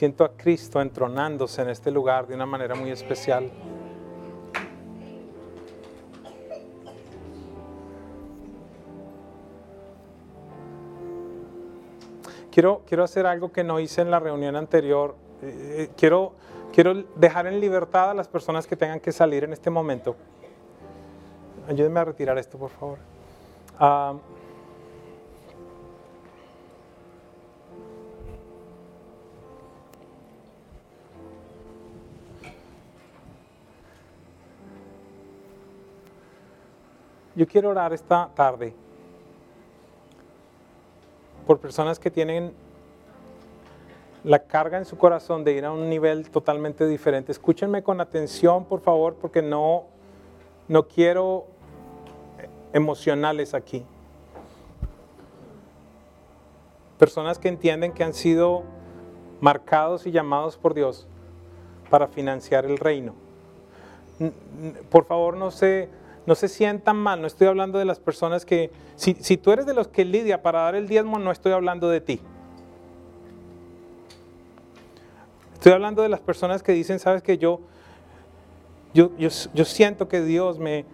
Siento 0.00 0.24
a 0.24 0.30
Cristo 0.30 0.80
entronándose 0.80 1.60
en 1.60 1.68
este 1.68 1.90
lugar 1.90 2.26
de 2.26 2.34
una 2.34 2.46
manera 2.46 2.74
muy 2.74 2.90
especial. 2.90 3.50
Quiero, 12.50 12.80
quiero 12.86 13.04
hacer 13.04 13.26
algo 13.26 13.52
que 13.52 13.62
no 13.62 13.78
hice 13.78 14.00
en 14.00 14.10
la 14.10 14.18
reunión 14.18 14.56
anterior. 14.56 15.16
Eh, 15.42 15.76
eh, 15.76 15.90
quiero, 15.98 16.32
quiero 16.72 16.94
dejar 17.16 17.46
en 17.46 17.60
libertad 17.60 18.12
a 18.12 18.14
las 18.14 18.26
personas 18.26 18.66
que 18.66 18.76
tengan 18.76 19.00
que 19.00 19.12
salir 19.12 19.44
en 19.44 19.52
este 19.52 19.68
momento. 19.68 20.16
Ayúdenme 21.68 22.00
a 22.00 22.04
retirar 22.06 22.38
esto, 22.38 22.56
por 22.56 22.70
favor. 22.70 22.96
Ah, 23.78 24.14
Yo 37.40 37.48
quiero 37.48 37.70
orar 37.70 37.94
esta 37.94 38.28
tarde 38.34 38.74
por 41.46 41.58
personas 41.58 41.98
que 41.98 42.10
tienen 42.10 42.52
la 44.24 44.40
carga 44.40 44.76
en 44.76 44.84
su 44.84 44.98
corazón 44.98 45.42
de 45.42 45.52
ir 45.54 45.64
a 45.64 45.72
un 45.72 45.88
nivel 45.88 46.28
totalmente 46.28 46.86
diferente. 46.86 47.32
Escúchenme 47.32 47.82
con 47.82 48.02
atención, 48.02 48.66
por 48.66 48.82
favor, 48.82 49.14
porque 49.14 49.40
no, 49.40 49.84
no 50.68 50.86
quiero 50.86 51.46
emocionales 52.74 53.54
aquí. 53.54 53.86
Personas 56.98 57.38
que 57.38 57.48
entienden 57.48 57.94
que 57.94 58.04
han 58.04 58.12
sido 58.12 58.64
marcados 59.40 60.06
y 60.06 60.10
llamados 60.10 60.58
por 60.58 60.74
Dios 60.74 61.08
para 61.88 62.06
financiar 62.06 62.66
el 62.66 62.76
reino. 62.76 63.14
Por 64.90 65.06
favor, 65.06 65.38
no 65.38 65.50
se 65.50 65.88
no 66.26 66.34
se 66.34 66.48
sientan 66.48 66.96
mal, 66.96 67.20
no 67.20 67.26
estoy 67.26 67.46
hablando 67.46 67.78
de 67.78 67.84
las 67.84 67.98
personas 67.98 68.44
que, 68.44 68.70
si, 68.96 69.14
tú 69.36 69.52
eres 69.52 69.66
de 69.66 69.74
los 69.74 69.88
que 69.88 70.04
lidia 70.04 70.42
para 70.42 70.60
dar 70.60 70.74
el 70.74 70.86
diezmo, 70.86 71.18
no 71.18 71.30
estoy 71.30 71.52
hablando 71.52 71.88
de 71.88 72.00
ti. 72.00 72.20
Estoy 75.54 75.72
hablando 75.72 76.02
de 76.02 76.08
las 76.08 76.20
personas 76.20 76.62
que 76.62 76.72
dicen, 76.72 76.98
sabes 76.98 77.22
que 77.22 77.38
yo, 77.38 77.60
yo, 78.94 79.10
yo, 79.18 79.64
siento 79.64 80.08
que 80.08 80.22
Dios 80.22 80.58
me, 80.58 80.84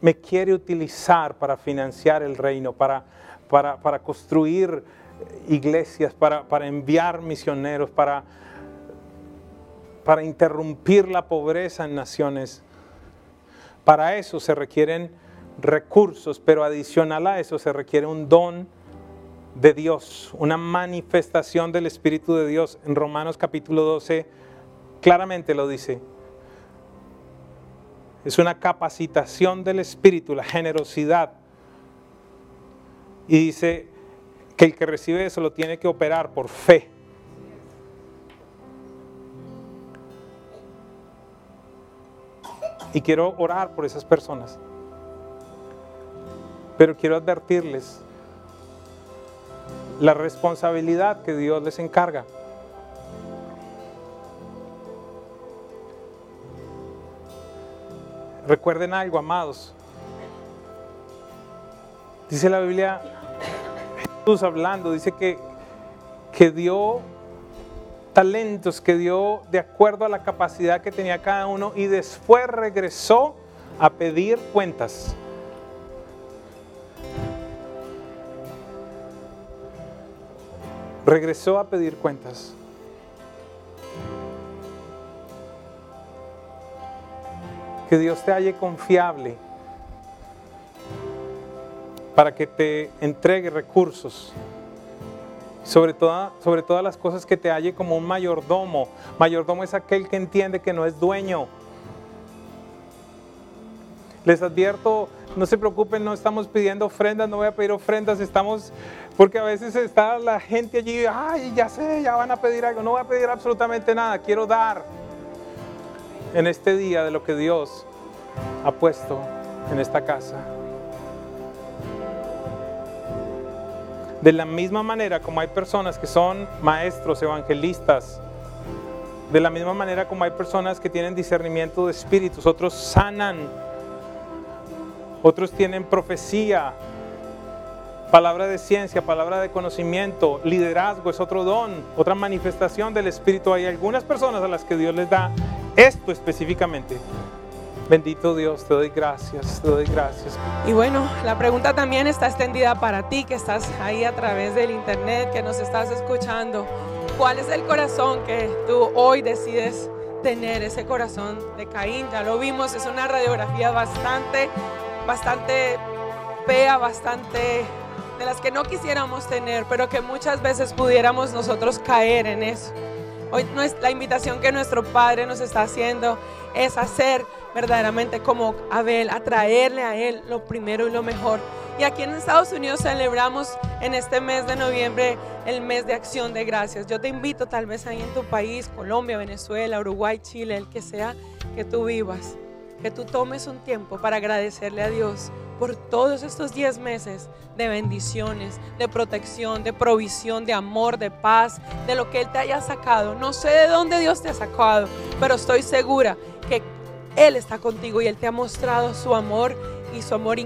me 0.00 0.14
quiere 0.14 0.54
utilizar 0.54 1.34
para 1.36 1.56
financiar 1.56 2.22
el 2.22 2.36
reino, 2.36 2.72
para, 2.72 3.04
para, 3.48 3.76
para 3.76 3.98
construir 4.00 4.84
iglesias, 5.48 6.14
para, 6.14 6.44
para 6.44 6.66
enviar 6.66 7.22
misioneros, 7.22 7.90
para, 7.90 8.24
para 10.06 10.22
interrumpir 10.22 11.08
la 11.08 11.26
pobreza 11.26 11.84
en 11.84 11.96
naciones. 11.96 12.62
Para 13.84 14.16
eso 14.16 14.38
se 14.38 14.54
requieren 14.54 15.10
recursos, 15.60 16.38
pero 16.38 16.62
adicional 16.62 17.26
a 17.26 17.40
eso 17.40 17.58
se 17.58 17.72
requiere 17.72 18.06
un 18.06 18.28
don 18.28 18.68
de 19.56 19.74
Dios, 19.74 20.30
una 20.38 20.56
manifestación 20.56 21.72
del 21.72 21.86
Espíritu 21.86 22.36
de 22.36 22.46
Dios. 22.46 22.78
En 22.86 22.94
Romanos 22.94 23.36
capítulo 23.36 23.82
12 23.82 24.26
claramente 25.02 25.56
lo 25.56 25.66
dice. 25.66 26.00
Es 28.24 28.38
una 28.38 28.60
capacitación 28.60 29.64
del 29.64 29.80
Espíritu, 29.80 30.36
la 30.36 30.44
generosidad. 30.44 31.32
Y 33.26 33.38
dice 33.38 33.88
que 34.56 34.66
el 34.66 34.76
que 34.76 34.86
recibe 34.86 35.26
eso 35.26 35.40
lo 35.40 35.52
tiene 35.52 35.80
que 35.80 35.88
operar 35.88 36.32
por 36.32 36.48
fe. 36.48 36.95
Y 42.96 43.02
quiero 43.02 43.34
orar 43.36 43.72
por 43.72 43.84
esas 43.84 44.06
personas. 44.06 44.58
Pero 46.78 46.96
quiero 46.96 47.14
advertirles 47.16 48.00
la 50.00 50.14
responsabilidad 50.14 51.20
que 51.20 51.36
Dios 51.36 51.62
les 51.62 51.78
encarga. 51.78 52.24
Recuerden 58.48 58.94
algo, 58.94 59.18
amados. 59.18 59.74
Dice 62.30 62.48
la 62.48 62.60
Biblia, 62.60 63.02
Jesús 64.24 64.42
hablando, 64.42 64.90
dice 64.92 65.12
que, 65.12 65.38
que 66.32 66.50
talentos 68.16 68.80
que 68.80 68.96
dio 68.96 69.42
de 69.50 69.58
acuerdo 69.58 70.06
a 70.06 70.08
la 70.08 70.22
capacidad 70.22 70.80
que 70.80 70.90
tenía 70.90 71.20
cada 71.20 71.46
uno 71.48 71.72
y 71.76 71.84
después 71.84 72.46
regresó 72.46 73.36
a 73.78 73.90
pedir 73.90 74.38
cuentas. 74.54 75.14
Regresó 81.04 81.58
a 81.58 81.64
pedir 81.64 81.96
cuentas. 81.96 82.54
Que 87.90 87.98
Dios 87.98 88.24
te 88.24 88.32
halle 88.32 88.54
confiable 88.54 89.36
para 92.14 92.34
que 92.34 92.46
te 92.46 92.90
entregue 93.02 93.50
recursos 93.50 94.32
sobre, 95.66 95.94
sobre 96.42 96.62
todas 96.62 96.82
las 96.82 96.96
cosas 96.96 97.26
que 97.26 97.36
te 97.36 97.50
halle 97.50 97.74
como 97.74 97.96
un 97.96 98.06
mayordomo. 98.06 98.88
Mayordomo 99.18 99.64
es 99.64 99.74
aquel 99.74 100.08
que 100.08 100.16
entiende 100.16 100.60
que 100.60 100.72
no 100.72 100.86
es 100.86 100.98
dueño. 100.98 101.48
Les 104.24 104.42
advierto, 104.42 105.08
no 105.36 105.46
se 105.46 105.58
preocupen, 105.58 106.04
no 106.04 106.12
estamos 106.12 106.48
pidiendo 106.48 106.86
ofrendas, 106.86 107.28
no 107.28 107.36
voy 107.36 107.46
a 107.46 107.54
pedir 107.54 107.70
ofrendas, 107.70 108.18
estamos, 108.18 108.72
porque 109.16 109.38
a 109.38 109.44
veces 109.44 109.76
está 109.76 110.18
la 110.18 110.40
gente 110.40 110.78
allí, 110.78 111.04
ay, 111.08 111.52
ya 111.54 111.68
sé, 111.68 112.02
ya 112.02 112.16
van 112.16 112.32
a 112.32 112.36
pedir 112.36 112.64
algo, 112.64 112.82
no 112.82 112.92
voy 112.92 113.00
a 113.00 113.04
pedir 113.04 113.28
absolutamente 113.28 113.94
nada, 113.94 114.18
quiero 114.18 114.46
dar 114.46 114.84
en 116.34 116.48
este 116.48 116.76
día 116.76 117.04
de 117.04 117.12
lo 117.12 117.22
que 117.22 117.36
Dios 117.36 117.86
ha 118.64 118.72
puesto 118.72 119.20
en 119.70 119.78
esta 119.78 120.04
casa. 120.04 120.36
De 124.22 124.32
la 124.32 124.44
misma 124.44 124.82
manera 124.82 125.20
como 125.20 125.40
hay 125.40 125.48
personas 125.48 125.98
que 125.98 126.06
son 126.06 126.48
maestros, 126.62 127.22
evangelistas, 127.22 128.20
de 129.32 129.40
la 129.40 129.50
misma 129.50 129.74
manera 129.74 130.06
como 130.08 130.24
hay 130.24 130.30
personas 130.30 130.80
que 130.80 130.88
tienen 130.88 131.14
discernimiento 131.14 131.86
de 131.86 131.92
espíritus, 131.92 132.46
otros 132.46 132.74
sanan, 132.74 133.36
otros 135.22 135.50
tienen 135.50 135.84
profecía, 135.84 136.72
palabra 138.10 138.46
de 138.46 138.58
ciencia, 138.58 139.02
palabra 139.02 139.40
de 139.40 139.50
conocimiento, 139.50 140.40
liderazgo 140.44 141.10
es 141.10 141.20
otro 141.20 141.44
don, 141.44 141.84
otra 141.96 142.14
manifestación 142.14 142.94
del 142.94 143.08
espíritu. 143.08 143.52
Hay 143.52 143.66
algunas 143.66 144.04
personas 144.04 144.42
a 144.42 144.48
las 144.48 144.64
que 144.64 144.76
Dios 144.76 144.94
les 144.94 145.10
da 145.10 145.30
esto 145.74 146.12
específicamente. 146.12 146.96
Bendito 147.88 148.34
Dios, 148.34 148.64
te 148.64 148.74
doy 148.74 148.88
gracias, 148.88 149.60
te 149.62 149.68
doy 149.68 149.84
gracias. 149.84 150.36
Y 150.66 150.72
bueno, 150.72 151.08
la 151.24 151.38
pregunta 151.38 151.72
también 151.72 152.08
está 152.08 152.26
extendida 152.26 152.80
para 152.80 153.08
ti 153.08 153.22
que 153.22 153.34
estás 153.34 153.70
ahí 153.80 154.02
a 154.02 154.12
través 154.12 154.56
del 154.56 154.72
internet, 154.72 155.30
que 155.32 155.40
nos 155.42 155.60
estás 155.60 155.92
escuchando. 155.92 156.66
¿Cuál 157.16 157.38
es 157.38 157.48
el 157.48 157.62
corazón 157.62 158.24
que 158.24 158.50
tú 158.66 158.90
hoy 158.96 159.22
decides 159.22 159.88
tener? 160.24 160.64
Ese 160.64 160.84
corazón 160.84 161.38
de 161.56 161.66
Caín, 161.66 162.08
ya 162.10 162.24
lo 162.24 162.38
vimos, 162.38 162.74
es 162.74 162.86
una 162.86 163.06
radiografía 163.06 163.70
bastante, 163.70 164.50
bastante 165.06 165.78
fea, 166.44 166.78
bastante 166.78 167.64
de 168.18 168.24
las 168.24 168.40
que 168.40 168.50
no 168.50 168.64
quisiéramos 168.64 169.28
tener, 169.28 169.64
pero 169.68 169.88
que 169.88 170.00
muchas 170.00 170.42
veces 170.42 170.72
pudiéramos 170.72 171.32
nosotros 171.32 171.78
caer 171.78 172.26
en 172.26 172.42
eso. 172.42 172.72
Hoy 173.32 173.44
la 173.80 173.90
invitación 173.90 174.40
que 174.40 174.52
nuestro 174.52 174.84
Padre 174.84 175.26
nos 175.26 175.40
está 175.40 175.62
haciendo 175.62 176.16
es 176.54 176.76
hacer 176.76 177.26
verdaderamente 177.54 178.20
como 178.20 178.54
Abel, 178.70 179.10
atraerle 179.10 179.82
a 179.82 179.96
Él 179.96 180.22
lo 180.28 180.44
primero 180.44 180.86
y 180.86 180.92
lo 180.92 181.02
mejor. 181.02 181.40
Y 181.78 181.82
aquí 181.82 182.02
en 182.02 182.10
Estados 182.10 182.52
Unidos 182.52 182.80
celebramos 182.82 183.58
en 183.82 183.94
este 183.94 184.20
mes 184.20 184.46
de 184.46 184.56
noviembre 184.56 185.18
el 185.44 185.60
mes 185.60 185.86
de 185.86 185.94
acción 185.94 186.32
de 186.32 186.44
gracias. 186.44 186.86
Yo 186.86 187.00
te 187.00 187.08
invito 187.08 187.46
tal 187.46 187.66
vez 187.66 187.86
ahí 187.86 188.00
en 188.00 188.14
tu 188.14 188.22
país, 188.24 188.70
Colombia, 188.74 189.18
Venezuela, 189.18 189.80
Uruguay, 189.80 190.18
Chile, 190.18 190.56
el 190.56 190.68
que 190.68 190.80
sea 190.80 191.14
que 191.54 191.64
tú 191.64 191.84
vivas, 191.84 192.36
que 192.80 192.90
tú 192.90 193.04
tomes 193.04 193.46
un 193.46 193.58
tiempo 193.58 193.98
para 193.98 194.16
agradecerle 194.16 194.82
a 194.82 194.88
Dios 194.88 195.32
por 195.58 195.76
todos 195.76 196.22
estos 196.22 196.52
10 196.52 196.78
meses 196.78 197.28
de 197.56 197.68
bendiciones, 197.68 198.60
de 198.78 198.88
protección, 198.88 199.64
de 199.64 199.72
provisión, 199.72 200.44
de 200.44 200.52
amor, 200.52 200.98
de 200.98 201.10
paz, 201.10 201.60
de 201.86 201.94
lo 201.94 202.10
que 202.10 202.20
Él 202.20 202.32
te 202.32 202.38
haya 202.38 202.60
sacado. 202.60 203.14
No 203.14 203.32
sé 203.32 203.48
de 203.48 203.68
dónde 203.68 203.98
Dios 203.98 204.22
te 204.22 204.28
ha 204.28 204.34
sacado, 204.34 204.88
pero 205.18 205.34
estoy 205.34 205.62
segura 205.62 206.16
que 206.48 206.62
Él 207.16 207.36
está 207.36 207.58
contigo 207.58 208.00
y 208.00 208.06
Él 208.06 208.16
te 208.16 208.26
ha 208.26 208.32
mostrado 208.32 208.94
su 208.94 209.14
amor 209.14 209.56
y 209.96 210.02
su 210.02 210.14
amor 210.14 210.38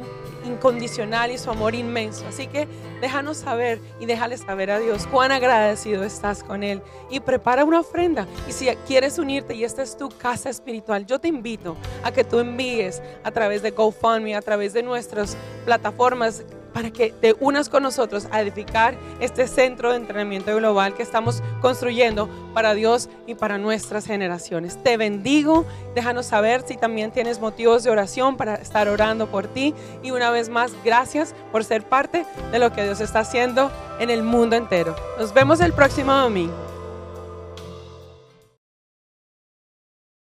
incondicional 0.44 1.30
y 1.30 1.38
su 1.38 1.50
amor 1.50 1.74
inmenso. 1.74 2.26
Así 2.26 2.46
que 2.46 2.68
déjanos 3.00 3.38
saber 3.38 3.80
y 3.98 4.06
déjale 4.06 4.36
saber 4.36 4.70
a 4.70 4.78
Dios 4.78 5.06
cuán 5.06 5.32
agradecido 5.32 6.04
estás 6.04 6.42
con 6.42 6.62
Él. 6.62 6.82
Y 7.10 7.20
prepara 7.20 7.64
una 7.64 7.80
ofrenda. 7.80 8.26
Y 8.48 8.52
si 8.52 8.66
quieres 8.86 9.18
unirte 9.18 9.54
y 9.54 9.64
esta 9.64 9.82
es 9.82 9.96
tu 9.96 10.08
casa 10.08 10.50
espiritual, 10.50 11.06
yo 11.06 11.18
te 11.18 11.28
invito 11.28 11.76
a 12.02 12.12
que 12.12 12.24
tú 12.24 12.38
envíes 12.38 13.02
a 13.24 13.30
través 13.30 13.62
de 13.62 13.70
GoFundMe, 13.70 14.36
a 14.36 14.42
través 14.42 14.72
de 14.72 14.82
nuestras 14.82 15.36
plataformas 15.64 16.44
para 16.72 16.90
que 16.90 17.10
te 17.10 17.36
unas 17.40 17.68
con 17.68 17.82
nosotros 17.82 18.26
a 18.30 18.40
edificar 18.40 18.94
este 19.20 19.46
centro 19.46 19.90
de 19.90 19.96
entrenamiento 19.96 20.54
global 20.56 20.94
que 20.94 21.02
estamos 21.02 21.42
construyendo 21.60 22.28
para 22.54 22.74
Dios 22.74 23.08
y 23.26 23.34
para 23.34 23.58
nuestras 23.58 24.06
generaciones. 24.06 24.82
Te 24.82 24.96
bendigo, 24.96 25.64
déjanos 25.94 26.26
saber 26.26 26.62
si 26.66 26.76
también 26.76 27.10
tienes 27.10 27.40
motivos 27.40 27.82
de 27.82 27.90
oración 27.90 28.36
para 28.36 28.54
estar 28.54 28.88
orando 28.88 29.30
por 29.30 29.46
ti 29.46 29.74
y 30.02 30.10
una 30.10 30.30
vez 30.30 30.48
más, 30.48 30.72
gracias 30.84 31.34
por 31.52 31.64
ser 31.64 31.84
parte 31.84 32.24
de 32.52 32.58
lo 32.58 32.72
que 32.72 32.84
Dios 32.84 33.00
está 33.00 33.20
haciendo 33.20 33.70
en 33.98 34.10
el 34.10 34.22
mundo 34.22 34.56
entero. 34.56 34.94
Nos 35.18 35.34
vemos 35.34 35.60
el 35.60 35.72
próximo 35.72 36.12
domingo. 36.12 36.69